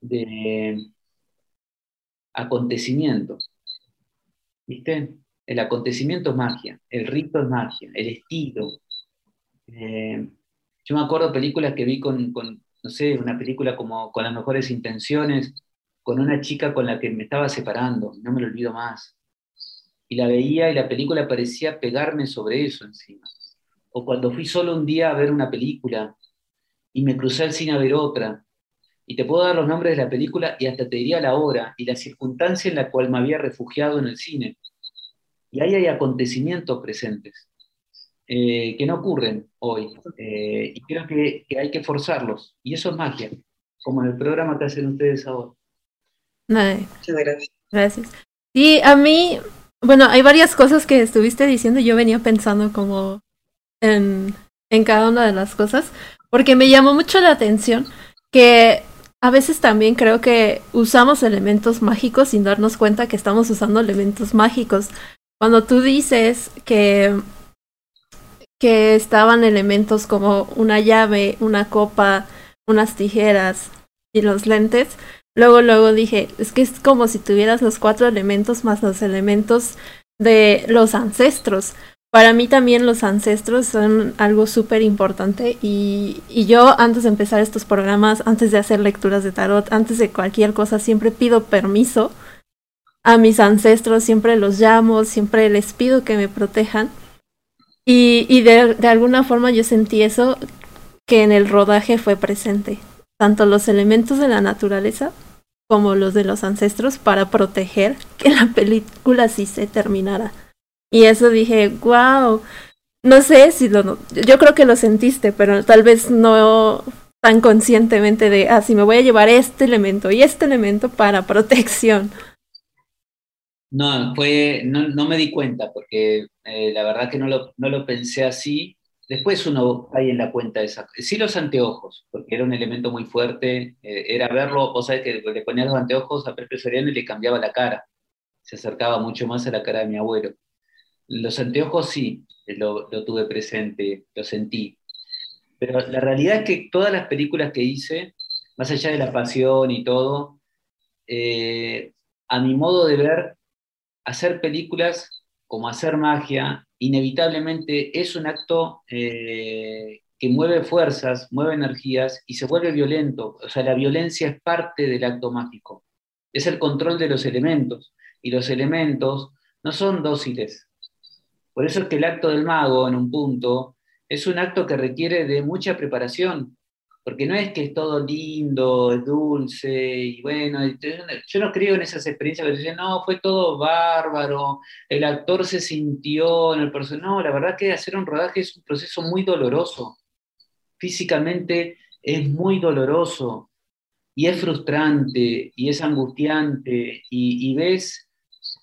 [0.00, 0.86] de
[2.34, 3.38] acontecimiento.
[4.66, 5.14] ¿Viste?
[5.46, 8.68] El acontecimiento es magia, el rito es magia, el estilo.
[9.68, 10.28] Eh,
[10.84, 12.32] yo me acuerdo películas que vi con,
[12.86, 15.52] no sé, una película como con las mejores intenciones,
[16.04, 19.16] con una chica con la que me estaba separando, no me lo olvido más.
[20.06, 23.26] Y la veía y la película parecía pegarme sobre eso encima.
[23.90, 26.16] O cuando fui solo un día a ver una película
[26.92, 28.44] y me crucé al cine a ver otra,
[29.04, 31.74] y te puedo dar los nombres de la película y hasta te diría la hora
[31.76, 34.58] y la circunstancia en la cual me había refugiado en el cine.
[35.50, 37.48] Y ahí hay acontecimientos presentes
[38.28, 39.94] eh, que no ocurren hoy.
[40.18, 42.56] Eh, y creo que, hay que forzarlos.
[42.62, 43.30] Y eso es magia,
[43.82, 45.52] como en el programa que hacen ustedes ahora.
[46.48, 47.50] Muchas gracias.
[47.70, 48.12] Gracias.
[48.52, 49.38] Y a mí,
[49.80, 51.80] bueno, hay varias cosas que estuviste diciendo.
[51.80, 53.20] Yo venía pensando como
[53.80, 54.34] en,
[54.70, 55.92] en cada una de las cosas,
[56.30, 57.86] porque me llamó mucho la atención
[58.30, 58.82] que
[59.20, 64.34] a veces también creo que usamos elementos mágicos sin darnos cuenta que estamos usando elementos
[64.34, 64.88] mágicos.
[65.38, 67.20] Cuando tú dices que,
[68.58, 72.26] que estaban elementos como una llave, una copa,
[72.66, 73.70] unas tijeras
[74.14, 74.88] y los lentes,
[75.34, 79.76] luego, luego dije, es que es como si tuvieras los cuatro elementos más los elementos
[80.18, 81.74] de los ancestros.
[82.10, 87.40] Para mí también los ancestros son algo súper importante y, y, yo antes de empezar
[87.40, 92.10] estos programas, antes de hacer lecturas de tarot, antes de cualquier cosa, siempre pido permiso
[93.04, 96.90] a mis ancestros, siempre los llamo, siempre les pido que me protejan.
[97.86, 100.36] Y, y de, alguna forma yo sentí eso
[101.06, 102.78] que en el rodaje fue presente,
[103.18, 105.12] tanto los elementos de la naturaleza
[105.68, 110.32] como los de los ancestros para proteger que la película sí se terminara.
[110.92, 112.42] Y eso dije, wow,
[113.04, 116.82] no sé si lo, yo creo que lo sentiste, pero tal vez no
[117.22, 121.22] tan conscientemente de, ah, si me voy a llevar este elemento y este elemento para
[121.26, 122.10] protección.
[123.70, 127.84] No, fue, no, me di cuenta, porque eh, la verdad que no lo, no lo
[127.84, 128.76] pensé así.
[129.08, 130.86] Después uno cae en la cuenta de esa.
[130.94, 133.76] Sí, los anteojos, porque era un elemento muy fuerte.
[133.82, 137.04] Eh, era verlo, o sea, que le ponía los anteojos a Pepe Soriano y le
[137.04, 137.84] cambiaba la cara.
[138.42, 140.32] Se acercaba mucho más a la cara de mi abuelo.
[141.08, 144.78] Los anteojos sí, lo, lo tuve presente, lo sentí.
[145.58, 148.14] Pero la realidad es que todas las películas que hice,
[148.58, 150.40] más allá de la pasión y todo,
[151.06, 151.92] eh,
[152.28, 153.35] a mi modo de ver,
[154.06, 162.22] hacer películas como hacer magia, inevitablemente es un acto eh, que mueve fuerzas, mueve energías
[162.26, 163.38] y se vuelve violento.
[163.42, 165.84] O sea, la violencia es parte del acto mágico.
[166.32, 167.94] Es el control de los elementos.
[168.22, 169.30] Y los elementos
[169.62, 170.66] no son dóciles.
[171.52, 173.76] Por eso es que el acto del mago, en un punto,
[174.08, 176.55] es un acto que requiere de mucha preparación,
[177.06, 180.58] porque no es que es todo lindo, es dulce, y bueno,
[181.28, 185.60] yo no creo en esas experiencias que dicen, no, fue todo bárbaro, el actor se
[185.60, 187.06] sintió en el personaje.
[187.06, 189.98] No, la verdad que hacer un rodaje es un proceso muy doloroso.
[190.78, 193.52] Físicamente es muy doloroso
[194.12, 198.08] y es frustrante y es angustiante y, y ves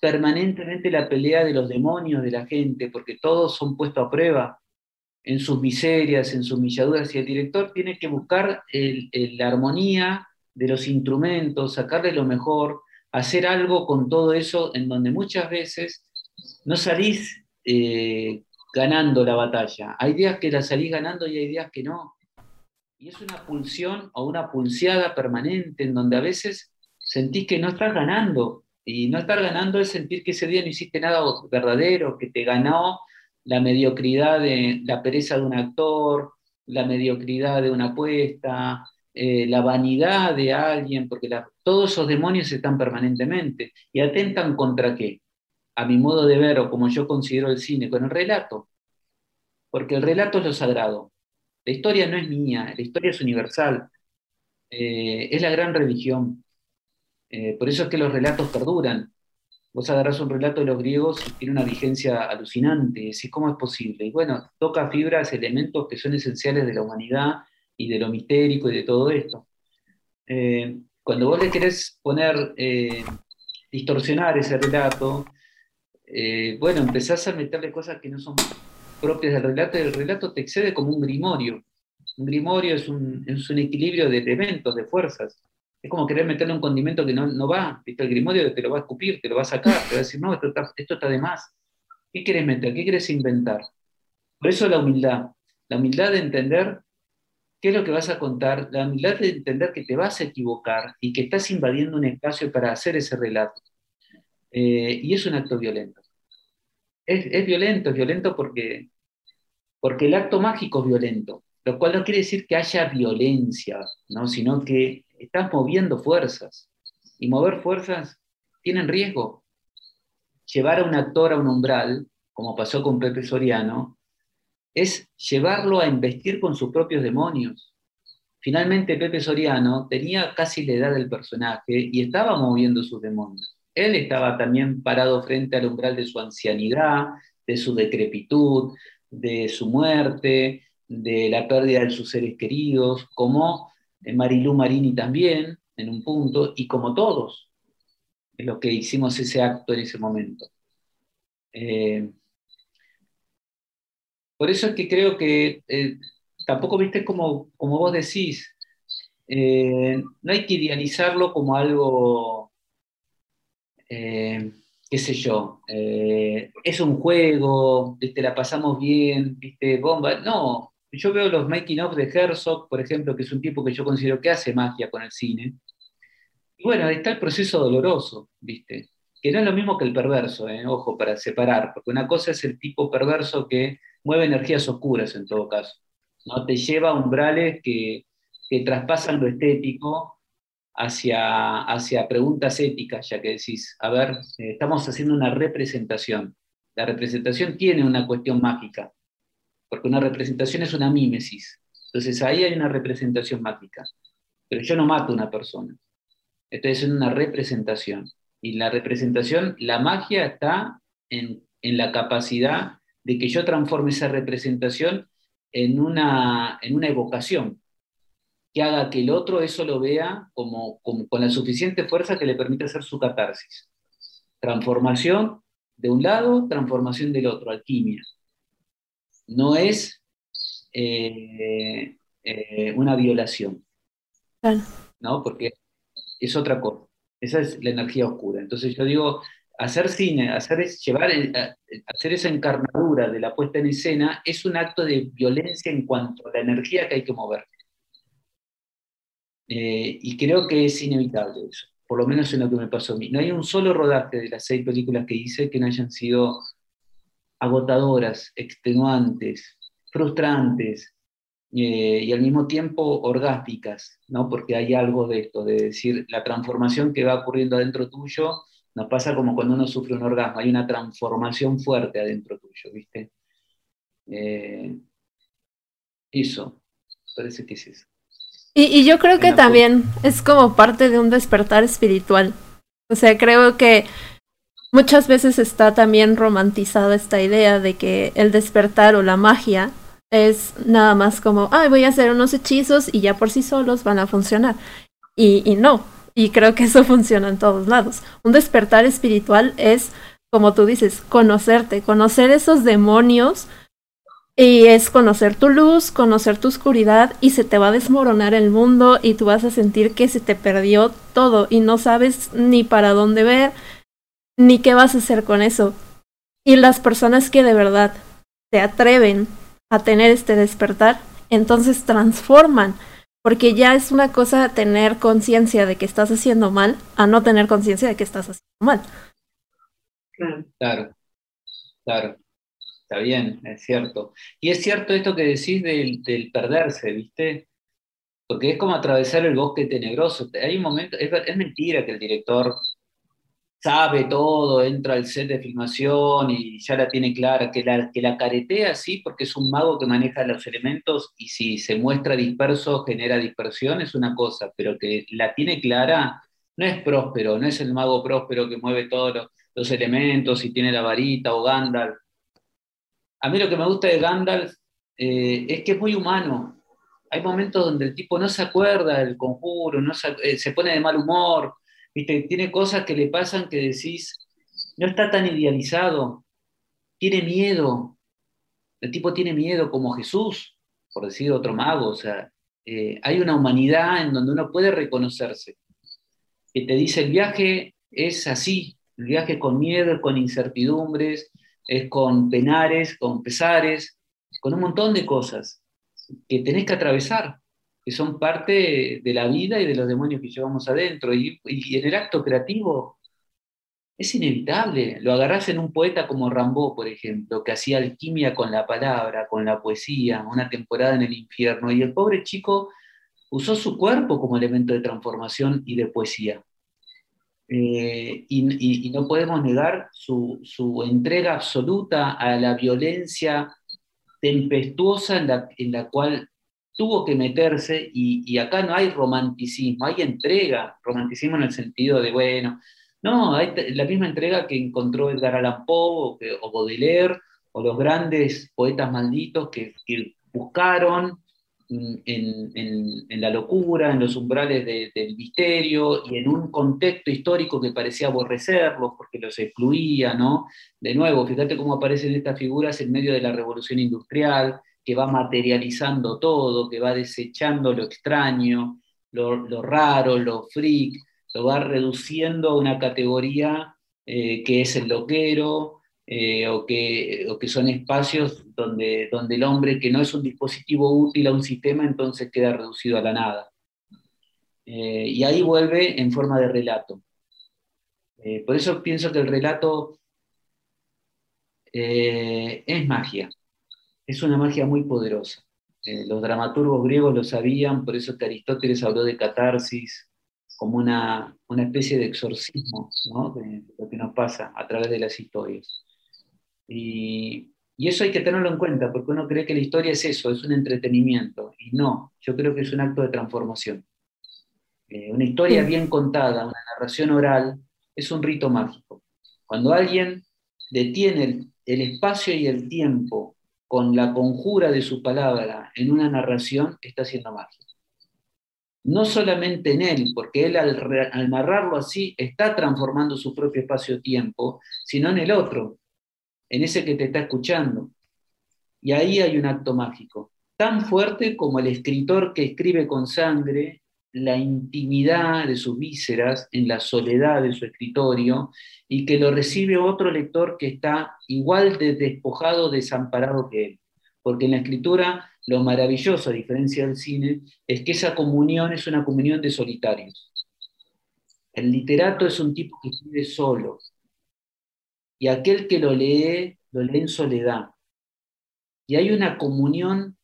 [0.02, 4.60] permanentemente la pelea de los demonios de la gente, porque todos son puestos a prueba
[5.24, 10.68] en sus miserias, en sus humilladuras, y el director tiene que buscar la armonía de
[10.68, 16.04] los instrumentos, sacarle lo mejor, hacer algo con todo eso en donde muchas veces
[16.64, 18.42] no salís eh,
[18.74, 19.96] ganando la batalla.
[19.98, 22.14] Hay días que la salís ganando y hay días que no.
[22.98, 27.68] Y es una pulsión o una pulseada permanente en donde a veces sentís que no
[27.68, 28.64] estás ganando.
[28.84, 32.44] Y no estar ganando es sentir que ese día no hiciste nada verdadero, que te
[32.44, 32.98] ganó
[33.44, 36.34] la mediocridad de la pereza de un actor,
[36.66, 41.28] la mediocridad de una apuesta, eh, la vanidad de alguien, porque
[41.62, 45.20] todos esos demonios están permanentemente y atentan contra qué?
[45.76, 48.68] A mi modo de ver o como yo considero el cine, con el relato,
[49.70, 51.12] porque el relato es lo sagrado.
[51.64, 53.88] La historia no es mía, la historia es universal,
[54.70, 56.44] eh, es la gran religión.
[57.30, 59.13] Eh, por eso es que los relatos perduran.
[59.74, 63.00] Vos agarrás un relato de los griegos y tiene una vigencia alucinante.
[63.00, 64.04] Decís, ¿cómo es posible?
[64.06, 67.38] Y bueno, toca fibras, elementos que son esenciales de la humanidad
[67.76, 69.48] y de lo mistérico y de todo esto.
[70.28, 73.04] Eh, cuando vos le querés poner, eh,
[73.72, 75.24] distorsionar ese relato,
[76.06, 78.36] eh, bueno, empezás a meterle cosas que no son
[79.00, 81.64] propias del relato y el relato te excede como un grimorio.
[82.16, 85.42] Un grimorio es un, es un equilibrio de elementos, de fuerzas.
[85.84, 87.82] Es como querer meterle un condimento que no, no va.
[87.84, 88.04] ¿viste?
[88.04, 89.98] El grimorio te lo va a escupir, te lo va a sacar, te va a
[89.98, 91.54] decir, no, esto está, esto está de más.
[92.10, 92.72] ¿Qué quieres meter?
[92.72, 93.60] ¿Qué quieres inventar?
[94.38, 95.26] Por eso la humildad.
[95.68, 96.80] La humildad de entender
[97.60, 100.24] qué es lo que vas a contar, la humildad de entender que te vas a
[100.24, 103.60] equivocar y que estás invadiendo un espacio para hacer ese relato.
[104.52, 106.00] Eh, y es un acto violento.
[107.04, 108.88] Es, violento, es violento porque,
[109.80, 114.26] porque el acto mágico es violento, lo cual no quiere decir que haya violencia, ¿no?
[114.26, 116.70] sino que estás moviendo fuerzas.
[117.18, 118.18] Y mover fuerzas
[118.62, 119.44] tienen riesgo.
[120.52, 123.98] Llevar a un actor a un umbral, como pasó con Pepe Soriano,
[124.74, 127.74] es llevarlo a investir con sus propios demonios.
[128.40, 133.56] Finalmente Pepe Soriano tenía casi la edad del personaje y estaba moviendo sus demonios.
[133.74, 137.06] Él estaba también parado frente al umbral de su ancianidad,
[137.46, 138.74] de su decrepitud,
[139.10, 143.72] de su muerte, de la pérdida de sus seres queridos, como
[144.12, 147.50] Marilú Marini también, en un punto, y como todos,
[148.38, 150.46] en los que hicimos ese acto en ese momento.
[151.52, 152.10] Eh,
[154.36, 155.98] por eso es que creo que eh,
[156.46, 158.54] tampoco, viste, como, como vos decís,
[159.28, 162.52] eh, no hay que idealizarlo como algo,
[164.90, 168.22] qué sé yo, es un juego, ¿viste?
[168.22, 170.20] la pasamos bien, viste, bomba.
[170.20, 173.72] No, yo veo los making of de Herzog, por ejemplo, que es un tipo que
[173.72, 175.54] yo considero que hace magia con el cine.
[176.56, 178.90] Y bueno, está el proceso doloroso, ¿viste?
[179.20, 180.66] Que no es lo mismo que el perverso, ¿eh?
[180.66, 185.26] ojo, para separar, porque una cosa es el tipo perverso que mueve energías oscuras en
[185.26, 185.80] todo caso,
[186.26, 186.44] ¿no?
[186.46, 188.06] Te lleva a umbrales que,
[188.48, 190.20] que traspasan lo estético
[190.74, 196.36] hacia, hacia preguntas éticas, ya que decís, a ver, eh, estamos haciendo una representación.
[196.76, 198.92] La representación tiene una cuestión mágica,
[199.74, 201.60] porque una representación es una mímesis.
[201.86, 203.84] Entonces ahí hay una representación mágica.
[204.48, 205.76] Pero yo no mato a una persona.
[206.48, 208.08] Estoy haciendo una representación.
[208.40, 215.08] Y la representación, la magia está en, la capacidad de que yo transforme esa representación
[215.50, 217.60] en una, en una evocación.
[218.52, 222.36] que haga que el otro eso lo vea como, con la suficiente fuerza que le
[222.36, 223.68] permite hacer su catarsis.
[224.38, 225.40] Transformación
[225.76, 228.00] de un lado, transformación del otro, alquimia.
[229.26, 230.02] No es
[230.72, 233.64] eh, eh, una violación.
[235.00, 235.22] ¿No?
[235.22, 235.52] Porque
[236.20, 236.86] es otra cosa.
[237.20, 238.40] Esa es la energía oscura.
[238.40, 239.22] Entonces yo digo,
[239.58, 241.10] hacer cine, hacer, llevar,
[241.86, 246.26] hacer esa encarnadura de la puesta en escena es un acto de violencia en cuanto
[246.28, 247.44] a la energía que hay que mover.
[249.48, 252.94] Eh, y creo que es inevitable eso, por lo menos en lo que me pasó
[252.94, 253.10] a mí.
[253.10, 256.40] No hay un solo rodaje de las seis películas que hice que no hayan sido
[257.44, 259.58] agotadoras, extenuantes,
[259.92, 260.94] frustrantes
[261.52, 264.28] eh, y al mismo tiempo orgásticas, ¿no?
[264.28, 268.42] porque hay algo de esto, de decir, la transformación que va ocurriendo adentro tuyo
[268.74, 273.12] nos pasa como cuando uno sufre un orgasmo, hay una transformación fuerte adentro tuyo, ¿viste?
[274.06, 274.76] Eh,
[276.10, 276.60] eso,
[277.14, 277.86] parece que es eso.
[278.56, 282.34] Y, yo creo que también es como parte de un despertar espiritual.
[282.88, 283.84] O sea, creo que
[284.74, 289.70] muchas veces está también romantizada esta idea de que el despertar o la magia
[290.10, 293.84] es nada más como, ay, voy a hacer unos hechizos y ya por sí solos
[293.84, 294.56] van a funcionar.
[295.14, 298.02] Y, y no, y creo que eso funciona en todos lados.
[298.24, 299.92] Un despertar espiritual es,
[300.32, 303.46] como tú dices, conocerte, conocer esos demonios
[304.36, 308.50] y es conocer tu luz, conocer tu oscuridad y se te va a desmoronar el
[308.50, 312.64] mundo y tú vas a sentir que se te perdió todo y no sabes ni
[312.64, 313.52] para dónde ver
[314.36, 315.74] ni qué vas a hacer con eso.
[316.44, 317.94] Y las personas que de verdad
[318.52, 319.26] se atreven
[319.70, 322.74] a tener este despertar, entonces transforman,
[323.22, 327.46] porque ya es una cosa tener conciencia de que estás haciendo mal a no tener
[327.46, 328.82] conciencia de que estás haciendo mal.
[330.58, 330.94] Claro,
[331.84, 332.16] claro.
[332.84, 334.12] Está bien, es cierto.
[334.40, 337.48] Y es cierto esto que decís del, perderse, ¿viste?
[338.26, 340.28] Porque es como atravesar el bosque tenebroso.
[340.40, 342.54] Hay un momento, es, mentira que el director
[343.64, 348.02] sabe todo, entra al set de filmación y ya la tiene clara, que la, que
[348.02, 352.14] la caretea sí, porque es un mago que maneja los elementos y si se muestra
[352.14, 356.22] disperso genera dispersión, es una cosa, pero que la tiene clara
[356.56, 360.72] no es próspero, no es el mago próspero que mueve todos los, elementos y tiene
[360.72, 361.96] la varita o Gandalf
[363.20, 364.52] a mí lo que me gusta de Gandalf
[364.98, 366.62] eh, es que es muy humano.
[367.10, 370.80] Hay momentos donde el tipo no se acuerda del conjuro, no se, eh, pone de
[370.80, 371.54] mal humor,
[371.94, 372.22] ¿viste?
[372.22, 374.18] tiene cosas que le pasan que decís,
[374.76, 376.24] no está tan idealizado,
[376.98, 377.96] tiene miedo.
[378.80, 380.56] El tipo tiene miedo como Jesús,
[380.92, 381.88] por decir otro mago.
[381.88, 382.30] O sea,
[382.64, 385.56] eh, hay una humanidad en donde uno puede reconocerse.
[386.52, 391.30] Que te dice, el viaje es así, el viaje con miedo, con incertidumbres,
[391.66, 393.98] es con penares, con pesares,
[394.40, 395.62] con un montón de cosas
[396.28, 397.38] que tenés que atravesar,
[397.84, 401.12] que son parte de la vida y de los demonios que llevamos adentro.
[401.14, 402.98] Y, en el acto creativo
[403.98, 404.98] es inevitable.
[405.00, 409.28] Lo agarrás en un poeta como Rambaud, por ejemplo, que hacía alquimia con la palabra,
[409.28, 412.70] con la poesía, una temporada en el infierno, y el pobre chico
[413.30, 416.42] usó su cuerpo como elemento de transformación y de poesía.
[417.48, 420.40] Eh, y, no podemos negar su,
[420.88, 423.54] entrega absoluta a la violencia
[424.20, 426.28] tempestuosa en la, cual
[426.76, 432.12] tuvo que meterse y, acá no hay romanticismo, hay entrega, romanticismo en el sentido de,
[432.12, 432.60] bueno,
[433.02, 437.18] no, hay la misma entrega que encontró Edgar Allan Poe o, Baudelaire
[437.52, 441.24] o los grandes poetas malditos que, que buscaron
[441.68, 448.08] en, la locura, en los umbrales del misterio y en un contexto histórico que parecía
[448.08, 450.46] aborrecerlos porque los excluía, ¿no?
[450.80, 455.06] De nuevo, fíjate cómo aparecen estas figuras en medio de la revolución industrial, que va
[455.06, 458.80] materializando todo, que va desechando lo extraño,
[459.14, 460.94] lo, raro, lo freak,
[461.34, 467.48] lo va reduciendo a una categoría eh, que es el loquero, eh, o, que, que,
[467.48, 471.84] son espacios donde, donde el hombre que no es un dispositivo útil a un sistema
[471.84, 473.50] entonces queda reducido a la nada.
[474.66, 477.02] Eh, y ahí vuelve en forma de relato.
[478.46, 479.98] Por eso pienso que el relato
[481.70, 483.28] es magia,
[484.06, 485.42] es una magia muy poderosa.
[485.84, 490.08] los dramaturgos griegos lo sabían, por eso que Aristóteles habló de catarsis,
[490.56, 493.34] como una, una especie de exorcismo ¿no?
[493.34, 495.84] de, lo que nos pasa a través de las historias.
[496.68, 500.30] Y, eso hay que tenerlo en cuenta, porque uno cree que la historia es eso,
[500.30, 501.52] es un entretenimiento.
[501.58, 503.84] Y no, yo creo que es un acto de transformación.
[504.88, 507.58] Eh, una historia bien contada, una narración oral,
[507.96, 509.02] es un rito mágico.
[509.44, 510.22] Cuando alguien
[510.70, 513.33] detiene el, el espacio y el tiempo
[513.74, 517.58] con la conjura de su palabra en una narración, está haciendo magia.
[518.84, 524.60] no solamente en él, porque él al, al narrarlo así está transformando su propio espacio-tiempo,
[524.84, 525.78] sino en el otro,
[526.48, 527.90] en ese que te está escuchando.
[528.80, 533.82] Y ahí hay un acto mágico, tan fuerte como el escritor que escribe con sangre
[534.14, 538.52] la intimidad de sus vísceras en la soledad de su escritorio
[538.86, 543.80] y que lo recibe otro lector que está igual de despojado, desamparado que él.
[544.22, 548.86] Porque en la escritura lo maravilloso, a diferencia del cine, es que esa comunión es
[548.86, 550.32] una comunión de solitarios.
[551.52, 553.78] El literato es un tipo que escribe solo.
[555.18, 557.70] Y aquel que lo lee, lo lee en soledad.
[558.86, 560.16] Y hay una comunión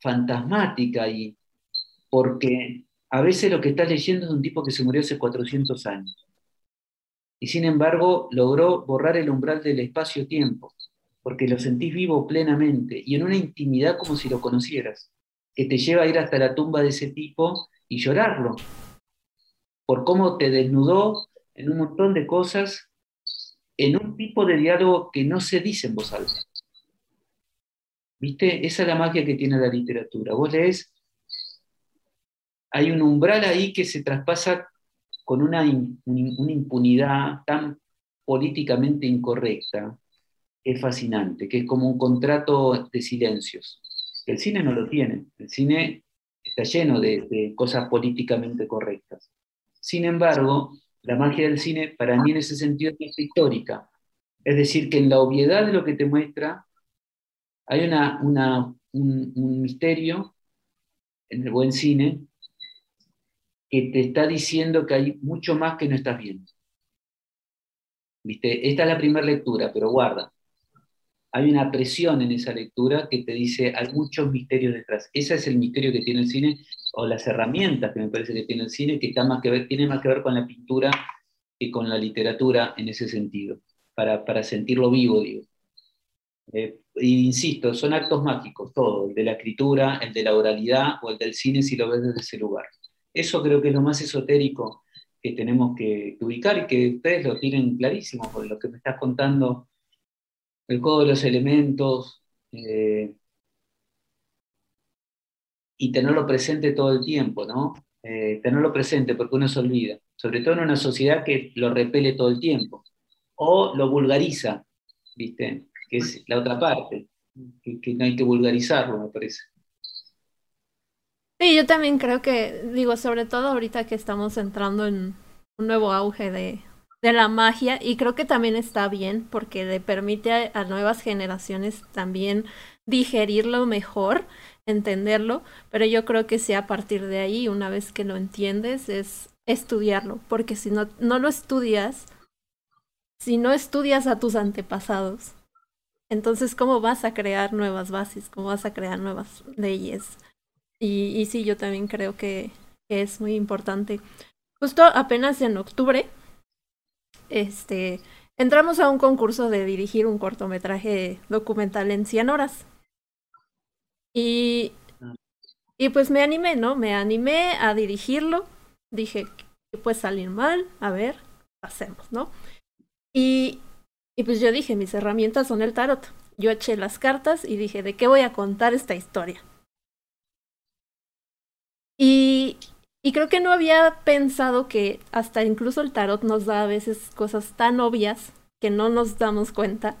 [0.00, 1.36] fantasmática ahí,
[2.10, 5.86] porque a veces lo que estás leyendo es un tipo que se murió hace 400
[5.86, 6.16] años.
[7.38, 10.72] Y sin embargo logró borrar el umbral del espacio-tiempo,
[11.22, 15.12] porque lo sentís vivo plenamente y en una intimidad como si lo conocieras,
[15.54, 18.56] que te lleva a ir hasta la tumba de ese tipo y llorarlo,
[19.84, 22.88] por cómo te desnudó en un montón de cosas,
[23.76, 26.40] en un tipo de diálogo que no se dice en voz alta.
[28.18, 28.66] ¿Viste?
[28.66, 30.32] Esa es la magia que tiene la literatura.
[30.32, 30.91] Vos lees
[32.72, 34.68] hay un umbral ahí que se traspasa
[35.24, 37.78] con una, impunidad tan
[38.24, 39.96] políticamente incorrecta,
[40.64, 43.80] es fascinante, que es como un contrato de silencios.
[44.26, 46.04] El cine no lo tiene, el cine
[46.42, 49.30] está lleno de, cosas políticamente correctas.
[49.80, 50.72] Sin embargo,
[51.02, 53.90] la magia del cine para mí en ese sentido es histórica.
[54.44, 56.66] Es decir, que en la obviedad de lo que te muestra
[57.66, 60.34] hay una, una, un, un misterio
[61.28, 62.20] en el buen cine
[63.72, 66.44] que te está diciendo que hay mucho más que no estás viendo.
[68.24, 68.68] ¿Viste?
[68.68, 70.30] Esta es la primera lectura, pero guarda.
[71.32, 75.08] Hay una presión en esa lectura que te dice hay muchos misterios detrás.
[75.14, 76.58] Ese es el misterio que tiene el cine,
[76.94, 79.68] o las herramientas que me parece que tiene el cine, que está más que ver,
[79.68, 80.90] tiene más que ver con la pintura
[81.58, 83.60] que con la literatura en ese sentido,
[83.94, 85.42] para, para sentirlo vivo, digo.
[86.52, 91.10] Eh, insisto, son actos mágicos, todo, el de la escritura, el de la oralidad o
[91.10, 92.66] el del cine si lo ves desde ese lugar.
[93.14, 94.84] Eso creo que es lo más esotérico
[95.22, 98.98] que tenemos que, ubicar y que ustedes lo tienen clarísimo por lo que me estás
[98.98, 99.68] contando,
[100.68, 102.22] el juego de los elementos,
[102.52, 103.14] eh,
[105.76, 107.74] y tenerlo presente todo el tiempo, ¿no?
[108.02, 112.12] Eh, tenerlo presente porque uno se olvida, sobre todo en una sociedad que lo repele
[112.14, 112.84] todo el tiempo,
[113.34, 114.64] o lo vulgariza,
[115.16, 115.66] ¿viste?
[115.88, 117.08] Que es la otra parte,
[117.62, 119.51] que no hay que vulgarizarlo, me parece.
[121.42, 125.16] Sí, yo también creo que, digo, sobre todo ahorita que estamos entrando en
[125.58, 126.60] un nuevo auge de,
[127.02, 131.82] de la magia y creo que también está bien porque le permite a, nuevas generaciones
[131.90, 132.44] también
[132.86, 134.24] digerirlo mejor,
[134.66, 138.88] entenderlo, pero yo creo que sí a partir de ahí, una vez que lo entiendes,
[138.88, 142.06] es estudiarlo, porque si no, no lo estudias,
[143.18, 145.32] si no estudias a tus antepasados,
[146.08, 148.28] entonces ¿cómo vas a crear nuevas bases?
[148.28, 150.18] ¿Cómo vas a crear nuevas leyes?
[150.84, 152.50] Y, sí, yo también creo que,
[152.90, 154.00] es muy importante.
[154.60, 156.10] Justo apenas en octubre,
[157.30, 158.00] este,
[158.36, 162.66] entramos a un concurso de dirigir un cortometraje documental en 100 horas.
[164.12, 164.72] Y,
[165.78, 166.74] y pues me animé, ¿no?
[166.74, 168.44] Me animé a dirigirlo.
[168.90, 169.26] Dije,
[169.70, 171.16] que puede salir mal, a ver,
[171.62, 172.28] hacemos, ¿no?
[173.14, 173.60] Y,
[174.18, 176.12] y pues yo dije, mis herramientas son el tarot.
[176.36, 179.42] Yo eché las cartas y dije, ¿de qué voy a contar esta historia?
[181.98, 182.58] Y,
[183.12, 187.56] creo que no había pensado que hasta incluso el tarot nos da a veces cosas
[187.56, 189.96] tan obvias que no nos damos cuenta.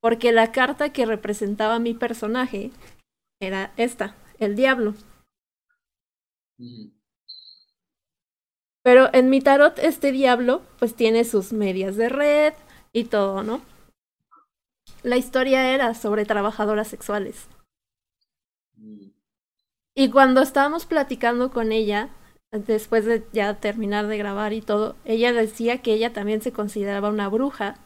[0.00, 2.70] Porque la carta que representaba a mi personaje
[3.40, 4.94] era esta, el diablo.
[8.82, 12.52] Pero en mi tarot este diablo pues tiene sus medias de red
[12.92, 13.62] y todo, ¿no?
[15.02, 17.48] La historia era sobre trabajadoras sexuales.
[19.94, 22.10] Y cuando estábamos platicando con ella,
[22.50, 27.10] después de ya terminar de grabar y todo, ella decía que ella también se consideraba
[27.10, 27.78] una bruja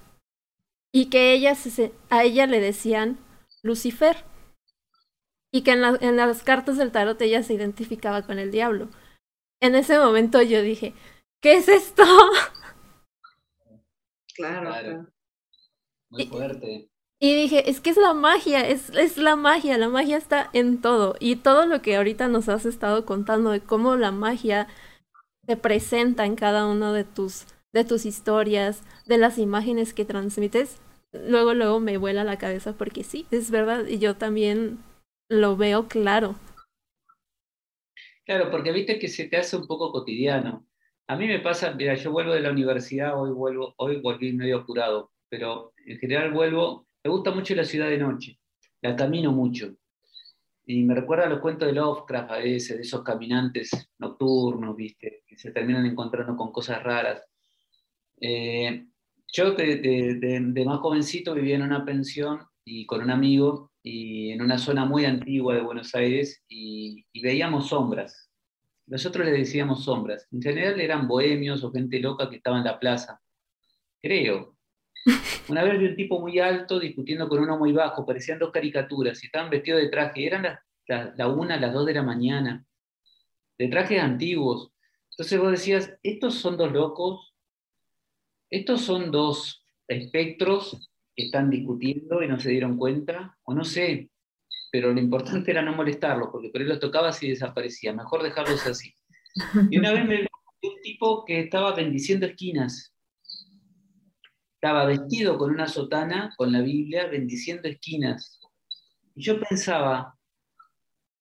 [0.92, 3.18] y que ella se, a ella le decían
[3.62, 4.16] Lucifer
[5.52, 8.88] y que en, en las cartas del tarot ella se identificaba con el diablo.
[9.60, 10.94] En ese momento yo dije,
[11.40, 12.04] ¿qué es esto?
[14.34, 14.70] Claro.
[14.70, 15.06] claro.
[16.10, 16.88] Muy fuerte.
[17.20, 20.80] Y dije, es que es la magia, es, es la magia, la magia está en
[20.80, 21.16] todo.
[21.18, 24.68] Y todo lo que ahorita nos has estado contando de cómo la magia
[25.46, 30.80] se presenta en cada una de tus, de tus historias, de las imágenes que transmites,
[31.12, 34.78] luego, luego me vuela la cabeza porque sí, es verdad, y yo también
[35.28, 36.36] lo veo claro.
[38.24, 40.66] Claro, porque viste que se te hace un poco cotidiano.
[41.06, 44.58] A mí me pasa, mira, yo vuelvo de la universidad, hoy vuelvo, hoy volví medio
[44.58, 48.38] apurado, pero en general vuelvo, me gusta mucho la ciudad de noche,
[48.82, 49.74] la camino mucho.
[50.66, 55.22] Y me recuerda a los cuentos de Lovecraft a veces, de esos caminantes nocturnos, viste,
[55.26, 57.26] que se terminan encontrando con cosas raras.
[58.20, 58.86] Eh,
[59.32, 64.58] yo de, más jovencito vivía en una pensión y con un amigo y en una
[64.58, 68.30] zona muy antigua de Buenos Aires y, veíamos sombras.
[68.86, 70.28] Nosotros le decíamos sombras.
[70.30, 73.18] En general eran bohemios o gente loca que estaba en la plaza.
[74.02, 74.57] Creo.
[75.48, 79.22] Una vez vi un tipo muy alto discutiendo con uno muy bajo, parecían dos caricaturas
[79.22, 80.26] y estaban vestidos de traje.
[80.26, 80.58] Eran las
[80.88, 82.64] la, una, las dos de la mañana,
[83.58, 84.72] de trajes antiguos.
[85.10, 87.34] Entonces vos decías, estos son dos locos,
[88.50, 94.10] estos son dos espectros que están discutiendo y no se dieron cuenta, o no sé,
[94.70, 98.64] pero lo importante era no molestarlos, porque por ahí los tocabas y desaparecía, mejor dejarlos
[98.66, 98.94] así.
[99.70, 100.26] Y una vez me vi
[100.62, 102.94] un tipo que estaba bendiciendo esquinas,
[104.60, 108.40] estaba vestido con una sotana, con la Biblia, bendiciendo esquinas.
[109.14, 110.18] Y yo pensaba,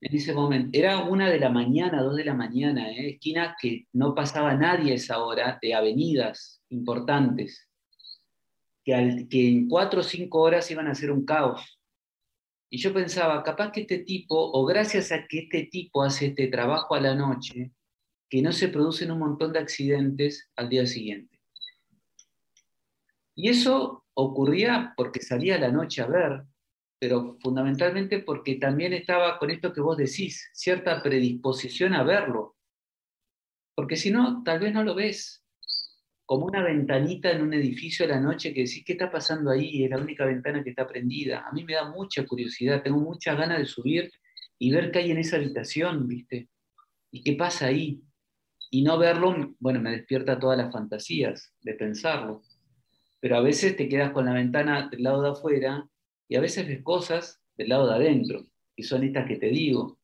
[0.01, 3.11] en ese momento, era una de la mañana, dos de la mañana, ¿eh?
[3.11, 7.69] esquinas que no pasaba nadie esa hora, de avenidas, importantes,
[8.83, 11.79] que, que en cuatro o cinco horas iban a ser un caos.
[12.71, 16.47] Y yo pensaba, capaz que este tipo, o gracias a que este tipo hace este
[16.47, 17.71] trabajo a la noche,
[18.29, 21.36] que no se producen un montón de accidentes al día siguiente.
[23.37, 26.43] Y eso ocurría porque salía a la noche a ver,
[26.99, 32.55] pero fundamentalmente porque también estaba con esto que vos decís, cierta predisposición a verlo.
[33.75, 35.45] Porque si no, tal vez no lo ves
[36.25, 39.83] como una ventanita en un edificio a la noche que decís, ¿qué está pasando ahí?
[39.83, 41.47] Es la única ventana que está prendida.
[41.47, 44.11] A mí me da mucha curiosidad, tengo mucha ganas de subir
[44.57, 46.49] y ver qué hay en esa habitación, ¿viste?
[47.11, 48.01] ¿Y qué pasa ahí?
[48.71, 52.41] Y no verlo, bueno, me despierta todas las fantasías de pensarlo.
[53.19, 55.87] Pero a veces te quedas con la ventana del lado de afuera
[56.27, 58.45] y a veces ves cosas del lado de adentro,
[58.75, 59.97] y son estas que te digo.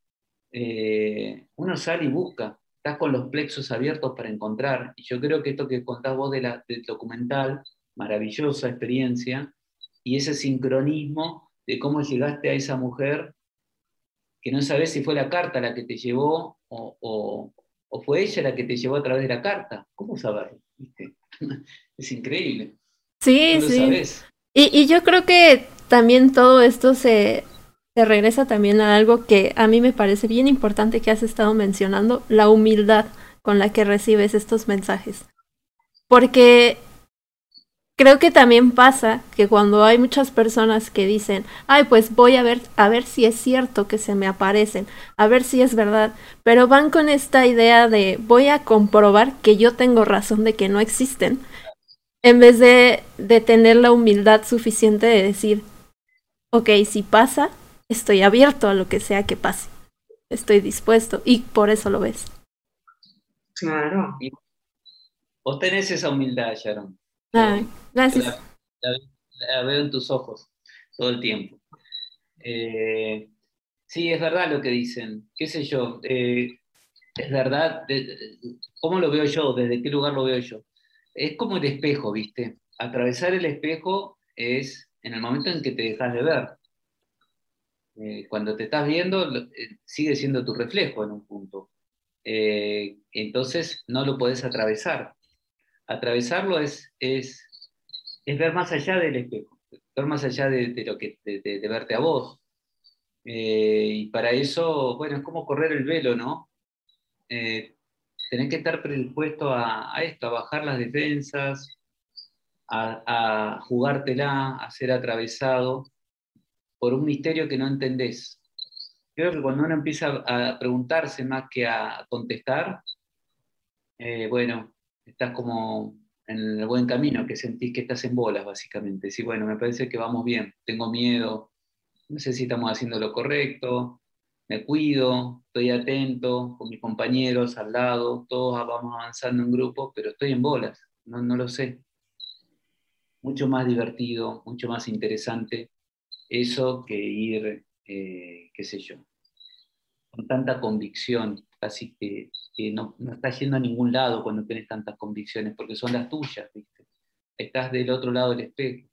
[0.51, 4.93] Eh, uno sale y busca, estás con los plexos abiertos para encontrar.
[4.95, 7.63] Y yo creo que esto que contás vos de la, del documental,
[7.95, 9.53] maravillosa experiencia,
[10.03, 13.33] y ese sincronismo de cómo llegaste a esa mujer,
[14.41, 17.53] que no sabes si fue la carta la que te llevó o,
[18.05, 19.87] fue ella la que te llevó a través de la carta.
[19.95, 20.59] ¿Cómo saberlo?
[21.97, 22.75] es increíble.
[23.23, 24.03] Sí, sí.
[24.53, 27.43] Y, y yo creo que también todo esto se,
[27.95, 31.53] se regresa también a algo que a mí me parece bien importante que has estado
[31.53, 33.05] mencionando, la humildad
[33.41, 35.25] con la que recibes estos mensajes.
[36.07, 36.77] Porque
[37.97, 42.43] creo que también pasa que cuando hay muchas personas que dicen, ay, pues voy a
[42.43, 44.87] ver, a ver si es cierto que se me aparecen,
[45.17, 46.13] a ver si es verdad,
[46.43, 50.69] pero van con esta idea de voy a comprobar que yo tengo razón de que
[50.69, 51.39] no existen,
[52.23, 55.61] en vez de, de tener la humildad suficiente de decir,
[56.51, 57.51] ok, si pasa,
[57.89, 59.69] estoy abierto a lo que sea que pase.
[60.29, 62.25] Estoy dispuesto y por eso lo ves.
[63.53, 64.17] Claro.
[65.43, 66.97] vos tenés esa humildad, Sharon.
[67.93, 68.39] gracias.
[68.81, 70.49] La, veo en tus ojos
[70.97, 71.59] todo el tiempo.
[72.39, 73.29] Eh,
[73.85, 75.29] sí, es verdad lo que dicen.
[75.35, 75.99] ¿Qué sé yo?
[76.03, 76.59] Eh,
[77.15, 77.85] es verdad.
[78.79, 79.53] ¿Cómo lo veo yo?
[79.53, 80.63] ¿Desde qué lugar lo veo yo?
[81.13, 82.57] Es como el espejo, ¿viste?
[82.79, 86.49] Atravesar el espejo es en el momento en que te dejas de ver.
[87.95, 91.69] Eh, cuando te estás viendo, eh, sigue siendo tu reflejo en un punto.
[92.23, 95.13] Eh, entonces no lo podés atravesar.
[95.87, 97.45] Atravesarlo es, es,
[98.25, 99.59] es, ver más allá del espejo,
[99.95, 102.39] ver más allá de, lo que, de, verte a vos.
[103.25, 106.49] y para eso, bueno, es como correr el velo, ¿no?
[108.33, 111.77] Tenés que estar predispuesto a, a, esto, a bajar las defensas,
[112.67, 115.85] a, jugártela, a ser atravesado
[116.79, 118.41] por un misterio que no entendés.
[119.13, 122.81] Creo que cuando uno empieza a preguntarse más que a contestar,
[123.99, 124.73] eh, bueno,
[125.05, 125.95] estás como
[126.25, 129.11] en el buen camino, que sentís que estás en bolas, básicamente.
[129.11, 131.51] Sí, bueno, me parece que vamos bien, tengo miedo,
[132.09, 134.01] no sé si estamos haciendo lo correcto,
[134.47, 140.09] me cuido, estoy atento con mis compañeros al lado, todos vamos avanzando en grupo, pero
[140.11, 141.79] estoy en bolas, no, no lo sé.
[143.21, 145.71] Mucho más divertido, mucho más interesante
[146.29, 149.05] eso que ir, eh, qué sé yo,
[150.09, 152.29] con tanta convicción, casi que,
[152.73, 156.49] no, no, estás yendo a ningún lado cuando tienes tantas convicciones, porque son las tuyas,
[156.53, 156.85] ¿viste?
[157.37, 158.87] Estás del otro lado del espejo.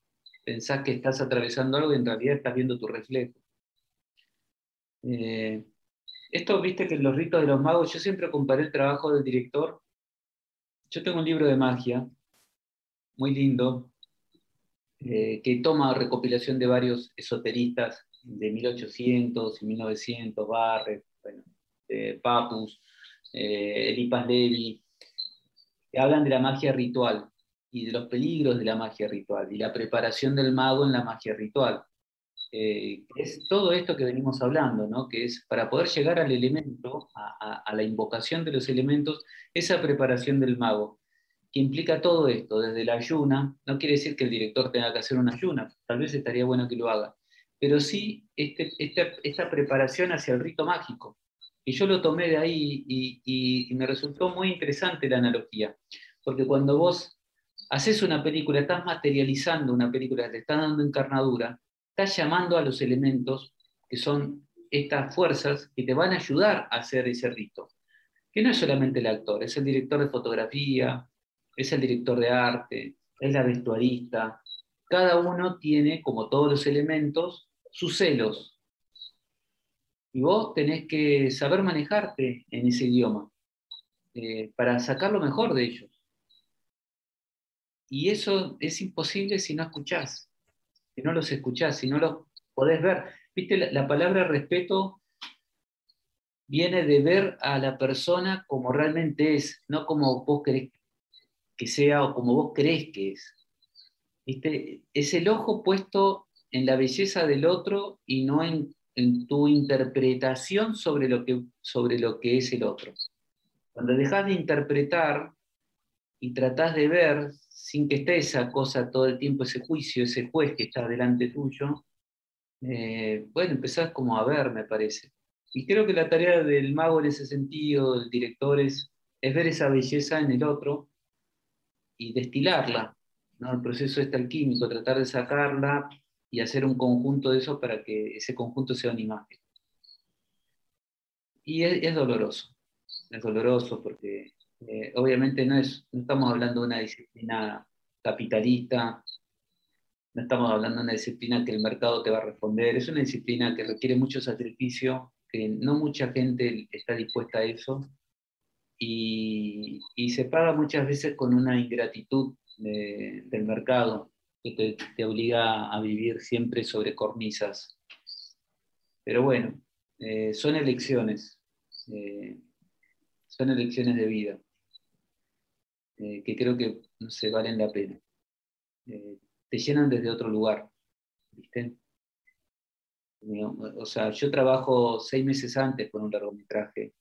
[0.44, 3.39] Pensás que estás atravesando algo y en realidad estás viendo tu reflejo.
[5.02, 5.64] Eh,
[6.30, 9.82] Esto, viste que los ritos de los magos, yo siempre comparé el trabajo del director.
[10.90, 12.06] Yo tengo un libro de magia,
[13.16, 13.90] muy lindo,
[15.00, 21.42] eh, que toma recopilación de varios esoteristas de 1800 y 1900, Barrett, bueno,
[22.22, 22.80] Papus,
[23.32, 24.82] eh, Elipas Levi,
[25.90, 27.28] que hablan de la magia ritual
[27.70, 31.04] y de los peligros de la magia ritual y la preparación del mago en la
[31.04, 31.82] magia ritual.
[32.52, 35.08] Eh, es todo esto que venimos hablando, ¿no?
[35.08, 39.24] que es para poder llegar al elemento, a, la invocación de los elementos,
[39.54, 41.00] esa preparación del mago,
[41.52, 44.98] que implica todo esto, desde la ayuna, no quiere decir que el director tenga que
[44.98, 47.14] hacer una ayuna, tal vez estaría bueno que lo haga,
[47.58, 51.18] pero sí este, esta, preparación hacia el rito mágico.
[51.64, 53.20] Y yo lo tomé de ahí y,
[53.70, 55.76] y me resultó muy interesante la analogía,
[56.24, 57.16] porque cuando vos
[57.68, 61.60] haces una película, estás materializando una película, te estás dando encarnadura,
[61.90, 63.52] estás llamando a los elementos
[63.88, 67.68] que son estas fuerzas que te van a ayudar a hacer ese rito.
[68.32, 71.06] Que no es solamente el actor, es el director de fotografía,
[71.56, 74.40] es el director de arte, es la vestuarista.
[74.84, 78.58] Cada uno tiene, como todos los elementos, sus celos.
[80.12, 83.28] Y vos tenés que saber manejarte en ese idioma
[84.14, 85.90] eh, para sacar lo mejor de ellos.
[87.88, 90.29] Y eso es imposible si no escuchás
[91.02, 93.04] no los escuchás, si no los podés ver.
[93.34, 95.00] Viste, la, palabra respeto
[96.46, 100.70] viene de ver a la persona como realmente es, no como vos querés
[101.56, 103.34] que sea o como vos crees que es.
[104.26, 104.82] ¿Viste?
[104.94, 108.74] Es el ojo puesto en la belleza del otro y no en,
[109.28, 112.92] tu interpretación sobre lo, que, sobre lo que es el otro.
[113.72, 115.32] Cuando dejas de interpretar
[116.20, 120.28] y tratás de ver sin que esté esa cosa todo el tiempo, ese juicio, ese
[120.28, 121.86] juez que está delante tuyo,
[122.60, 125.12] eh, bueno, empezás como a ver, me parece.
[125.52, 128.92] Y creo que la tarea del mago en ese sentido, del director, es,
[129.22, 130.90] ver esa belleza en el otro
[131.96, 132.96] y destilarla.
[133.38, 133.52] ¿no?
[133.52, 135.88] El proceso este alquímico, tratar de sacarla
[136.30, 139.38] y hacer un conjunto de eso para que ese conjunto sea una imagen.
[141.44, 142.54] Y es doloroso,
[143.08, 144.34] es doloroso porque
[144.66, 147.66] eh, obviamente no, es, no estamos hablando de una disciplina
[148.02, 149.02] capitalista,
[150.14, 153.00] no estamos hablando de una disciplina que el mercado te va a responder, es una
[153.00, 157.88] disciplina que requiere mucho sacrificio, que no mucha gente está dispuesta a eso,
[158.78, 164.10] y, se paga muchas veces con una ingratitud del mercado
[164.42, 167.78] que te, obliga a vivir siempre sobre cornisas.
[169.04, 169.60] Pero bueno,
[169.98, 171.38] eh, son elecciones,
[171.92, 172.38] eh,
[173.26, 174.38] son elecciones de vida.
[176.02, 178.00] Eh, que creo que no se valen la pena.
[178.86, 179.18] Eh,
[179.50, 180.70] te llenan desde otro lugar,
[181.32, 181.76] ¿viste?
[183.76, 186.94] O sea, yo trabajo seis meses antes con un largometraje